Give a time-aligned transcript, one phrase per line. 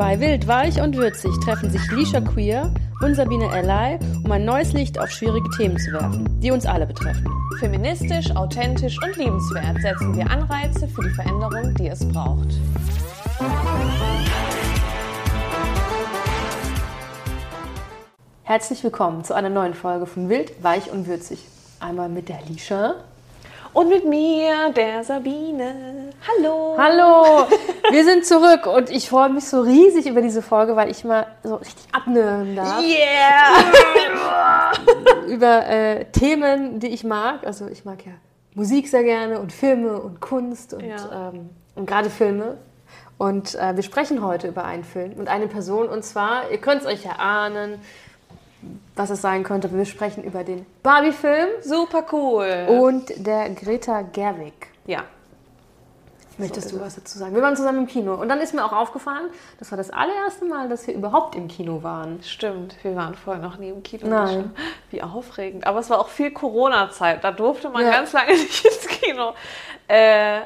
[0.00, 4.72] Bei Wild, Weich und Würzig treffen sich Lisha Queer und Sabine Ellay, um ein neues
[4.72, 7.30] Licht auf schwierige Themen zu werfen, die uns alle betreffen.
[7.58, 12.48] Feministisch, authentisch und liebenswert setzen wir Anreize für die Veränderung, die es braucht.
[18.44, 21.44] Herzlich willkommen zu einer neuen Folge von Wild, Weich und Würzig.
[21.78, 22.94] Einmal mit der Lisha.
[23.72, 26.10] Und mit mir, der Sabine.
[26.26, 26.74] Hallo.
[26.76, 27.46] Hallo,
[27.90, 31.26] wir sind zurück und ich freue mich so riesig über diese Folge, weil ich mal
[31.44, 32.82] so richtig abnören darf.
[32.82, 34.72] Yeah.
[35.28, 37.46] über äh, Themen, die ich mag.
[37.46, 38.12] Also ich mag ja
[38.54, 41.30] Musik sehr gerne und Filme und Kunst und, Ja.
[41.32, 42.58] ähm, und gerade Filme.
[43.18, 45.88] Und äh, wir sprechen heute über einen Film und eine Person.
[45.88, 47.78] Und zwar, ihr könnt es euch erahnen,
[48.96, 49.72] was es sein könnte.
[49.74, 52.66] Wir sprechen über den Barbie-Film Super cool.
[52.68, 54.68] und der Greta Gerwig.
[54.86, 55.04] ja.
[56.38, 57.34] Möchtest So du was dazu sagen?
[57.34, 58.14] Wir waren zusammen im Kino.
[58.14, 59.26] Und dann ist mir auch aufgefallen,
[59.58, 62.22] das war das allererste Mal, dass wir überhaupt im Kino waren.
[62.22, 64.06] Stimmt, wir waren vorher noch nie im Kino.
[64.08, 64.50] Nein.
[64.90, 65.66] Wie aufregend.
[65.66, 67.22] Aber es war auch viel Corona-Zeit.
[67.24, 67.90] Da durfte man Ja.
[67.90, 69.34] ganz lange nicht ins Kino.
[69.86, 70.40] Äh,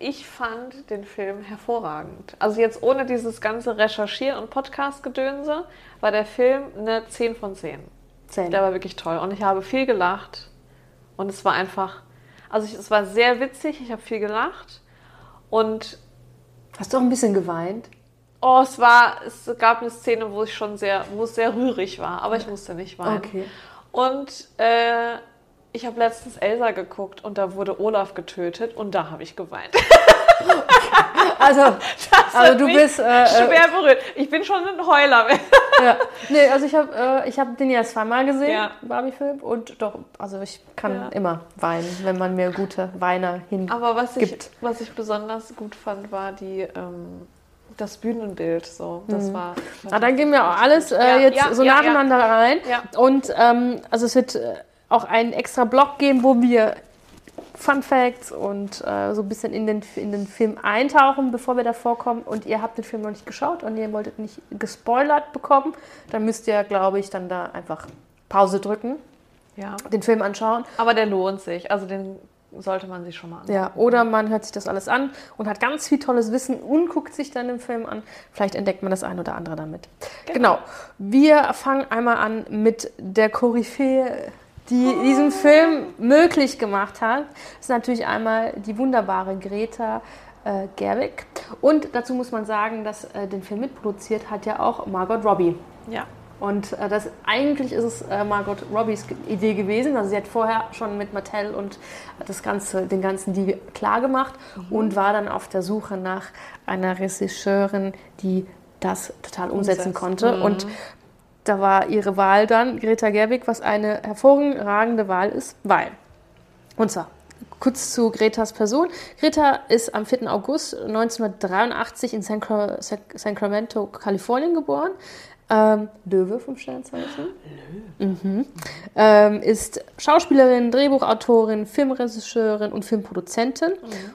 [0.00, 2.34] ich fand den Film hervorragend.
[2.38, 5.66] Also jetzt ohne dieses ganze Recherchieren und Podcast-Gedönse
[6.00, 7.80] war der Film eine 10 von 10.
[8.26, 8.50] Zehn.
[8.50, 9.18] Der war wirklich toll.
[9.18, 10.48] Und ich habe viel gelacht.
[11.16, 12.02] Und es war einfach,
[12.48, 13.80] also ich, es war sehr witzig.
[13.82, 14.80] Ich habe viel gelacht.
[15.50, 15.98] Und
[16.78, 17.90] Hast du auch ein bisschen geweint?
[18.40, 21.98] Oh, es war, es gab eine Szene, wo ich schon sehr, wo es sehr rührig
[21.98, 23.18] war, aber ich musste nicht weinen.
[23.18, 23.44] Okay.
[23.92, 25.16] Und äh,
[25.72, 29.70] ich habe letztens Elsa geguckt und da wurde Olaf getötet und da habe ich geweint.
[31.38, 32.98] Also, Das also hat du mich bist.
[32.98, 33.98] Äh, äh, schwer berührt.
[34.14, 35.26] Ich bin schon ein Heuler.
[35.82, 35.96] ja.
[36.28, 36.88] Nee, also ich habe
[37.24, 38.72] äh, ich hab den ja zweimal gesehen, Ja.
[38.82, 39.38] Barbie-Film.
[39.40, 41.08] Und doch, also ich kann Ja.
[41.08, 43.70] immer weinen, wenn man mir gute Weiner hin.
[43.70, 44.50] Aber was ich, Gibt.
[44.60, 47.26] was ich besonders gut fand, war die, ähm,
[47.78, 48.66] das Bühnenbild.
[48.66, 49.54] So, das war.
[49.90, 52.58] Ah, dann gehen wir auch alles äh, Ja, jetzt ja, so ja, nacheinander rein.
[52.68, 52.82] Ja.
[53.00, 54.56] Und ähm, also es wird äh,
[54.90, 56.76] auch einen extra Blog geben, wo wir
[57.54, 61.64] Fun Facts und äh, so ein bisschen in den, in den Film eintauchen, bevor wir
[61.64, 62.22] davor kommen.
[62.22, 65.74] Und ihr habt den Film noch nicht geschaut und ihr wolltet nicht gespoilert bekommen,
[66.10, 67.86] dann müsst ihr, glaube ich, dann da einfach
[68.28, 68.96] Pause drücken,
[69.56, 69.76] Ja.
[69.92, 70.64] den Film anschauen.
[70.76, 71.70] Aber der lohnt sich.
[71.70, 72.16] Also den
[72.58, 73.54] sollte man sich schon mal anschauen.
[73.54, 76.88] Ja, oder man hört sich das alles an und hat ganz viel tolles Wissen und
[76.88, 78.02] guckt sich dann den Film an.
[78.32, 79.88] Vielleicht entdeckt man das ein oder andere damit.
[80.32, 80.58] Genau.
[80.98, 84.32] Wir fangen einmal an mit der Koryphäe,
[84.70, 87.24] die diesen Film möglich gemacht hat.
[87.60, 90.00] Ist natürlich einmal die wunderbare Greta
[90.44, 91.26] äh, Gerwig.
[91.60, 95.56] Und dazu muss man sagen, dass äh, den Film mitproduziert hat ja auch Margot Robbie.
[95.90, 96.06] Ja.
[96.38, 99.96] Und äh, das eigentlich ist es äh, Margot Robbies Idee gewesen.
[99.96, 101.78] Also sie hat vorher schon mit Mattel und
[102.26, 104.34] das ganze, den ganzen Deal klar gemacht
[104.70, 106.28] und war dann auf der Suche nach
[106.64, 107.92] einer Regisseurin,
[108.22, 108.46] die
[108.80, 109.94] das total umsetzen Umsetzt.
[109.94, 110.42] konnte.
[110.42, 110.66] Und
[111.44, 115.88] da war ihre Wahl dann Greta Gerwig, was eine hervorragende Wahl ist, weil
[116.76, 117.08] und zwar
[117.58, 118.88] kurz zu Gretas Person.
[119.20, 120.32] Greta ist am 4.
[120.32, 122.78] August 1983 in Sac-
[123.14, 124.90] Sacramento, Kalifornien geboren.
[125.50, 127.26] Ähm, Löwe vom Sternzeichen.
[127.98, 128.46] Mhm.
[128.94, 133.72] Ähm, ist Schauspielerin, Drehbuchautorin, Filmregisseurin und Filmproduzentin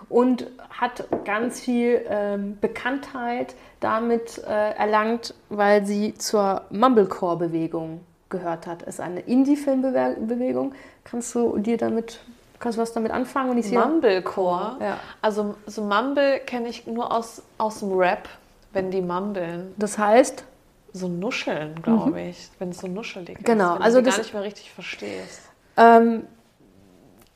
[0.07, 8.81] und hat ganz viel ähm, Bekanntheit damit äh, erlangt, weil sie zur Mumblecore-Bewegung gehört hat.
[8.83, 10.73] Es ist eine Indie-Filmbewegung.
[11.03, 12.19] Kannst du dir damit,
[12.59, 13.51] kannst du was damit anfangen?
[13.51, 14.77] Und ich Mumblecore.
[14.79, 14.99] Ja.
[15.21, 18.29] Also so Mumble kenne ich nur aus, aus dem Rap,
[18.73, 19.73] wenn die mumbeln.
[19.77, 20.45] Das heißt,
[20.97, 22.49] So nuscheln, glaube ich.
[22.57, 23.45] Wenn es so nuschelig ist.
[23.45, 25.41] Genau, Wenn also du das- gar nicht mehr richtig verstehst.
[25.75, 26.23] Ähm,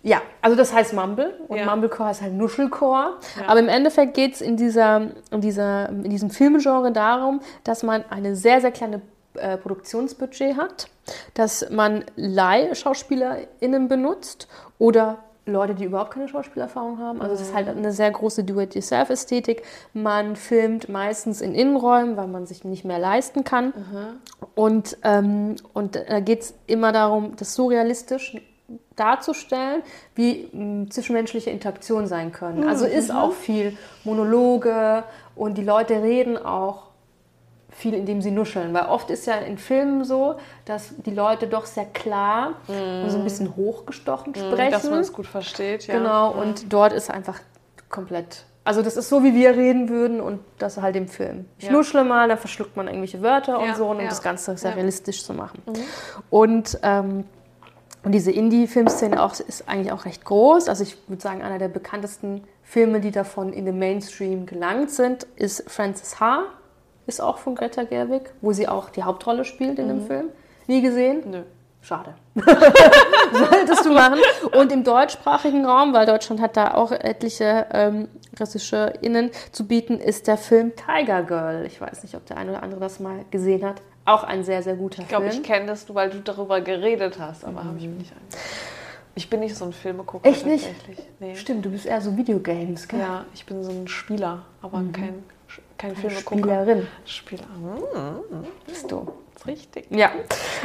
[0.02, 1.66] ja, also das heißt Mumble und Ja.
[1.66, 3.18] Mumblecore heißt halt Nuschelcore.
[3.38, 3.48] Ja.
[3.50, 8.06] Aber im Endeffekt geht es in, dieser, in, dieser, in diesem Filmgenre darum, dass man
[8.09, 9.02] eine sehr, sehr kleine
[9.34, 10.88] äh, Produktionsbudget hat,
[11.34, 17.22] dass man Leih-SchauspielerInnen benutzt oder Leute, die überhaupt keine Schauspielerfahrung haben.
[17.22, 19.63] Also es ist halt eine sehr große Do-it-yourself-Ästhetik.
[19.94, 23.74] Man filmt meistens in Innenräumen, weil man sich nicht mehr leisten kann.
[24.56, 28.38] Und, ähm, und da geht es immer darum, das so realistisch
[28.95, 29.81] darzustellen,
[30.15, 32.68] wie mh, zwischenmenschliche Interaktionen sein können.
[32.68, 35.03] Also ist auch viel Monologe
[35.35, 36.88] und die Leute reden auch
[37.80, 38.74] viel, indem sie nuscheln.
[38.74, 40.36] Weil oft ist ja in Filmen so,
[40.66, 44.72] dass die Leute doch sehr klar und so ein bisschen hochgestochen sprechen.
[44.72, 45.98] Dass man es gut versteht, ja.
[45.98, 47.40] Genau, und dort ist einfach
[47.90, 48.44] komplett.
[48.66, 51.46] Also das ist so, wie wir reden würden und das halt im Film.
[51.58, 51.72] Ich Ja.
[51.72, 54.08] nuschle mal, dann verschluckt man irgendwelche Wörter und Ja, so, um ja.
[54.08, 54.76] das Ganze sehr Ja.
[54.76, 55.64] realistisch zu machen.
[56.30, 57.24] Und, ähm,
[58.04, 60.70] und diese Indie-Filmszene auch, ist eigentlich auch recht groß.
[60.70, 65.24] Also ich würde sagen, einer der bekanntesten Filme, die davon in den Mainstream gelangt sind,
[65.36, 66.44] ist Frances Ha.
[67.09, 70.29] Ist auch von Greta Gerwig, wo sie auch die Hauptrolle spielt in dem Film.
[70.67, 71.23] Nie gesehen?
[71.29, 71.41] Nö.
[71.81, 72.13] Schade.
[73.31, 74.19] Solltest du machen.
[74.57, 78.07] Und im deutschsprachigen Raum, weil Deutschland hat da auch etliche ähm,
[78.39, 81.65] RegisseurInnen zu bieten, ist der Film Tiger Girl.
[81.65, 83.81] Ich weiß nicht, ob der eine oder andere das mal gesehen hat.
[84.06, 85.41] Auch ein sehr, sehr guter Ich glaube, Film.
[85.41, 88.21] ich kenne das, weil du darüber geredet hast, aber habe ich mir nicht an.
[89.15, 90.67] Ich bin nicht so ein Filmegucker Echt nicht?
[91.19, 91.35] Nee.
[91.35, 93.00] Stimmt, du bist eher so Videogames, gell?
[93.00, 95.23] Ja, ich bin so ein Spieler, aber kein,
[95.78, 95.96] kein.
[95.96, 97.44] Spielerin Spieler.
[97.44, 99.12] Hm, bist du.
[99.36, 99.88] ist richtig.
[99.90, 100.12] Ja.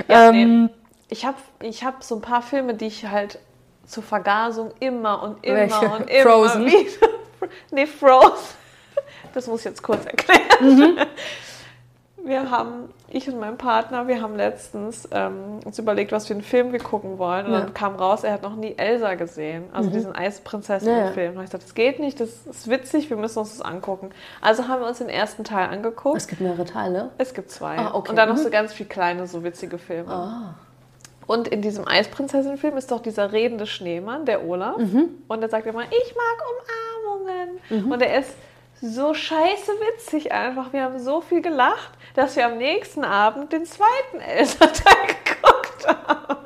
[0.09, 0.71] Ja, ähm,
[1.09, 3.39] Ich habe ich hab so ein paar Filme, die ich halt
[3.87, 5.89] zur Vergasung immer und immer Welche?
[5.89, 6.67] und immer Frozen?
[6.67, 7.09] wieder.
[7.71, 8.57] Nee, Frozen.
[9.35, 10.41] Das muss ich jetzt kurz erklären.
[10.61, 10.99] Mhm.
[12.25, 16.43] Wir haben, ich und mein Partner, wir haben letztens ähm, uns überlegt, was für einen
[16.43, 17.47] Film wir gucken wollen.
[17.47, 17.61] Und Ja.
[17.61, 19.65] dann kam raus, er hat noch nie Elsa gesehen.
[19.73, 21.17] Also diesen Eisprinzessin-Film.
[21.17, 21.38] Ja, ja.
[21.38, 24.11] Und ich gesagt, das geht nicht, das ist witzig, wir müssen uns das angucken.
[24.41, 26.17] Also haben wir uns den ersten Teil angeguckt.
[26.17, 27.11] es gibt mehrere Teile.
[27.19, 27.76] Es gibt zwei.
[27.76, 28.11] Ah, okay.
[28.11, 28.43] Und dann noch Mhm.
[28.43, 30.11] so ganz viele kleine, so witzige Filme.
[30.12, 30.55] Ah.
[31.27, 34.77] Und in diesem Eisprinzessin-Film ist doch dieser redende Schneemann, der Olaf.
[34.79, 35.09] Mhm.
[35.29, 37.19] Und der sagt immer, ich mag
[37.70, 37.93] Umarmungen.
[37.93, 38.31] Und er ist
[38.81, 40.73] so scheiße witzig einfach.
[40.73, 46.37] Wir haben so viel gelacht, dass wir am nächsten Abend den zweiten Elsa-Teil geguckt haben.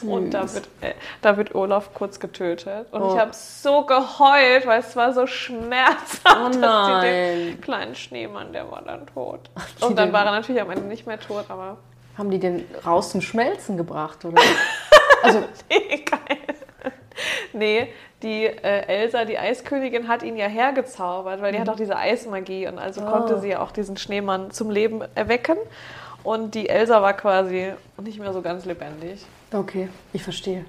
[0.00, 2.86] Und da wird, äh, da wird Olaf kurz getötet.
[2.92, 3.12] Und Oh.
[3.14, 8.52] ich habe so geheult, weil es war so schmerzhaft, Oh dass die den kleinen Schneemann,
[8.52, 9.40] der war dann tot.
[9.80, 11.78] Und dann war er natürlich am Ende nicht mehr tot, aber
[12.16, 14.40] Haben die den raus zum Schmelzen gebracht, oder?
[15.22, 16.38] also, Geil.
[17.52, 17.88] Nee,
[18.22, 21.62] die äh, Elsa, die Eiskönigin, hat ihn ja hergezaubert, weil die Mhm.
[21.62, 23.10] hat auch diese Eismagie und also Oh.
[23.10, 25.56] konnte sie ja auch diesen Schneemann zum Leben erwecken.
[26.24, 27.72] Und die Elsa war quasi
[28.02, 29.24] nicht mehr so ganz lebendig.
[29.52, 30.64] okay, ich verstehe.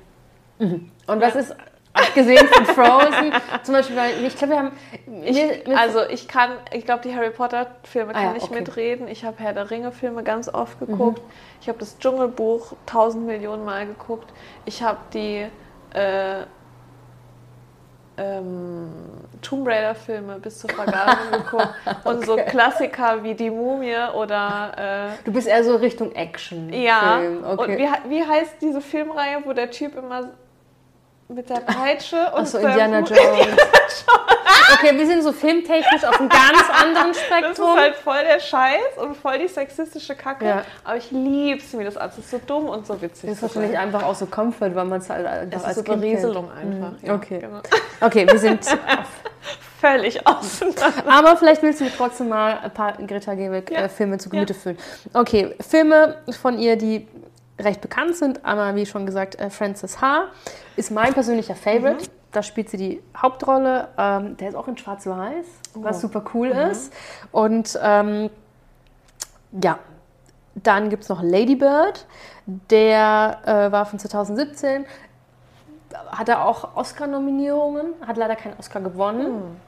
[0.60, 0.92] Mhm.
[1.08, 1.56] Und was ist,
[1.92, 4.72] abgesehen von Frozen, zum Beispiel, weil ich glaube, wir haben.
[5.08, 8.54] mir- Also ich kann, ich glaube, die Harry Potter-Filme kann Ah ja, ich okay.
[8.54, 8.60] Mhm.
[8.60, 9.08] mitreden.
[9.08, 11.22] Ich habe Herr der Ringe-Filme ganz oft geguckt.
[11.62, 14.30] Ich habe das Dschungelbuch tausend Millionen Mal geguckt.
[14.66, 15.48] Ich habe die
[15.94, 16.44] äh,
[18.18, 18.90] ähm,
[19.42, 21.70] Tomb Raider-Filme bis zur Vergasung geguckt.
[22.04, 26.72] Und so Klassiker wie Die Mumie oder du bist eher so Richtung Action.
[26.74, 27.20] äh, ja.
[27.20, 27.44] Film.
[27.44, 27.78] Und Okay.
[28.06, 30.30] wie, wie heißt diese Filmreihe, wo der Typ immer
[31.30, 33.58] mit der Peitsche und Achso, seinem Indiana Hut- Jones.
[34.74, 37.76] Okay, wir sind so filmtechnisch auf einem ganz anderen Das ist Spektrum.
[37.78, 40.46] halt voll der Scheiß und voll die sexistische Kacke.
[40.46, 40.64] Ja.
[40.84, 42.10] Aber ich lieb's mir das an.
[42.10, 43.30] Es ist so dumm und so witzig.
[43.30, 43.82] Das ist wahrscheinlich sein.
[43.82, 46.74] einfach auch so Comfort, weil man es halt Es als ist so Kind Berieselung kennt.
[46.84, 46.92] einfach.
[47.02, 47.08] Mhm.
[47.08, 47.40] Ja, Okay.
[47.40, 47.60] Genau.
[48.02, 48.66] Okay, wir sind.
[49.80, 50.94] Völlig auseinander.
[51.08, 53.38] Aber vielleicht willst du mir trotzdem mal ein paar Greta Ja.
[53.48, 54.78] Gerwig-Filme zu Gemüte führen.
[55.14, 57.08] Okay, Filme von ihr, die
[57.58, 58.44] recht bekannt sind.
[58.46, 60.26] Einmal, wie schon gesagt, äh, Frances Ha
[60.76, 62.06] ist mein persönlicher Favorite.
[62.06, 62.19] Mhm.
[62.32, 63.88] Da spielt sie die Hauptrolle.
[63.98, 65.46] Ähm, der ist auch in Schwarz-Weiß,
[65.76, 66.02] was Oh.
[66.02, 66.94] super cool ist.
[67.32, 68.30] Und ähm,
[69.62, 69.80] ja,
[70.56, 72.06] dann gibt es noch Lady Bird.
[72.46, 74.86] Der äh, war von 2017.
[76.12, 79.60] Hatte auch Oscar-Nominierungen, hat leider keinen Oscar gewonnen.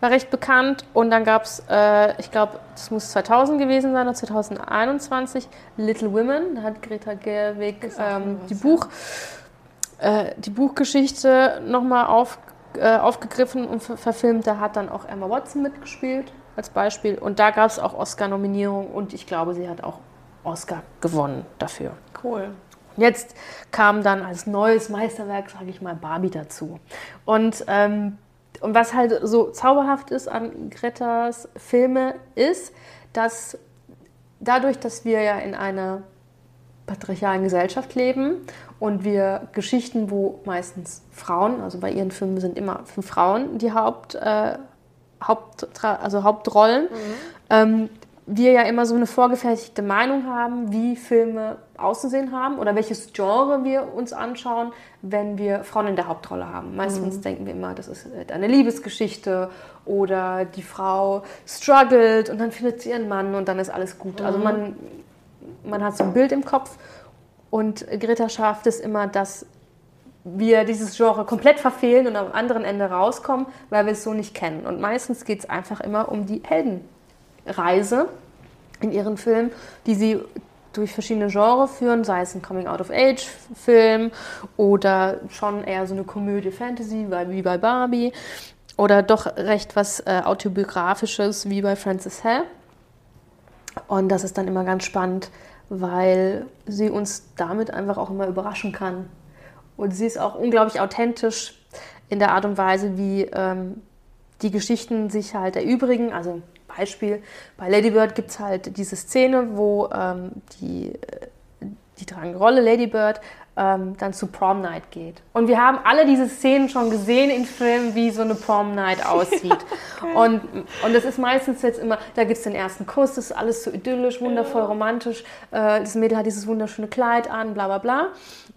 [0.00, 0.84] War recht bekannt.
[0.94, 6.12] Und dann gab es, äh, ich glaube, das muss 2000 gewesen sein oder 2021, Little
[6.12, 6.54] Women.
[6.54, 8.60] Da hat Greta Gerwig ähm, was, die, ja.
[9.98, 12.38] Äh, die Buchgeschichte nochmal auf,
[12.76, 14.46] äh, aufgegriffen und ver verfilmt.
[14.46, 17.18] Da hat dann auch Emma Watson mitgespielt als Beispiel.
[17.18, 19.98] Und da gab es auch Oscar-Nominierungen und ich glaube, sie hat auch
[20.44, 21.92] Oscar gewonnen dafür.
[22.22, 22.50] Cool.
[22.96, 23.34] Jetzt
[23.70, 26.80] kam dann als neues Meisterwerk, sage ich mal, Barbie dazu.
[27.24, 28.18] Und, ähm,
[28.60, 32.74] und was halt so zauberhaft ist an Gretas Filme, ist,
[33.12, 33.56] dass
[34.40, 36.02] dadurch, dass wir ja in einer
[36.88, 38.38] patriarchalen Gesellschaft leben
[38.80, 43.72] und wir Geschichten, wo meistens Frauen, also bei ihren Filmen sind immer für Frauen die
[43.72, 44.54] Haupt, äh,
[45.22, 46.88] Haupt, also Hauptrollen,
[47.50, 47.88] ähm,
[48.30, 53.64] wir ja immer so eine vorgefertigte Meinung haben, wie Filme auszusehen haben oder welches Genre
[53.64, 56.76] wir uns anschauen, wenn wir Frauen in der Hauptrolle haben.
[56.76, 59.48] Meistens denken wir immer, das ist eine Liebesgeschichte
[59.86, 64.20] oder die Frau struggelt und dann findet sie ihren Mann und dann ist alles gut.
[64.20, 64.76] Also man,
[65.68, 66.76] man hat so ein Bild im Kopf
[67.50, 69.46] und Greta schafft es immer, dass
[70.24, 74.34] wir dieses Genre komplett verfehlen und am anderen Ende rauskommen, weil wir es so nicht
[74.34, 74.66] kennen.
[74.66, 78.08] Und meistens geht es einfach immer um die Heldenreise
[78.80, 79.50] in ihren Filmen,
[79.86, 80.20] die sie
[80.72, 84.10] durch verschiedene Genres führen, sei es ein Coming-out-of-Age-Film
[84.56, 88.12] oder schon eher so eine Komödie Fantasy, wie bei Barbie,
[88.76, 92.42] oder doch recht was äh, autobiografisches, wie bei Frances Ha.
[93.88, 95.30] Und das ist dann immer ganz spannend,
[95.68, 99.08] weil sie uns damit einfach auch immer überraschen kann.
[99.76, 101.54] Und sie ist auch unglaublich authentisch
[102.08, 103.82] in der Art und Weise, wie, ähm,
[104.42, 106.12] die Geschichten sich halt erübrigen.
[106.12, 107.22] Also Beispiel,
[107.56, 111.66] bei Lady Bird gibt es halt diese Szene, wo ähm, die, äh,
[111.98, 113.20] die tragende Rolle Lady Bird
[113.58, 115.20] ähm, dann zu Prom Night geht.
[115.32, 119.04] Und wir haben alle diese Szenen schon gesehen in Filmen, wie so eine Prom Night
[119.10, 119.58] aussieht.
[120.00, 120.14] okay.
[120.14, 120.42] Und,
[120.84, 123.64] und das ist meistens jetzt immer, da gibt es den ersten Kuss, das ist alles
[123.64, 125.24] so idyllisch, wundervoll romantisch.
[125.50, 128.08] Äh, das Mädel hat dieses wunderschöne Kleid an, bla bla bla.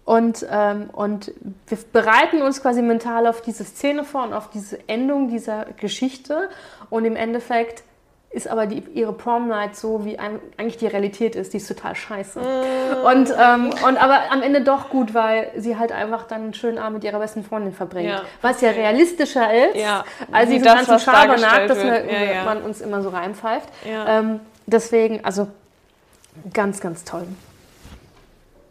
[0.06, 1.32] Und, ähm, und
[1.68, 6.50] wir bereiten uns quasi mental auf diese Szene vor und auf diese Endung dieser Geschichte.
[6.90, 7.84] Und im Endeffekt
[8.32, 11.52] ist aber die, ihre Prom Night so, wie ein, eigentlich die Realität ist.
[11.52, 12.40] Die ist total scheiße.
[12.40, 13.06] Mm.
[13.06, 16.78] Und, ähm, und aber am Ende doch gut, weil sie halt einfach dann einen schönen
[16.78, 18.10] Abend mit ihrer besten Freundin verbringt.
[18.10, 18.22] Ja.
[18.42, 20.06] Was ja realistischer ist, ja.
[20.32, 23.68] als diesen ganzen Schabernack, dass man, ja, man, uns immer so reinpfeift.
[23.86, 25.50] Ähm, deswegen, also
[26.54, 27.28] ganz, ganz toll.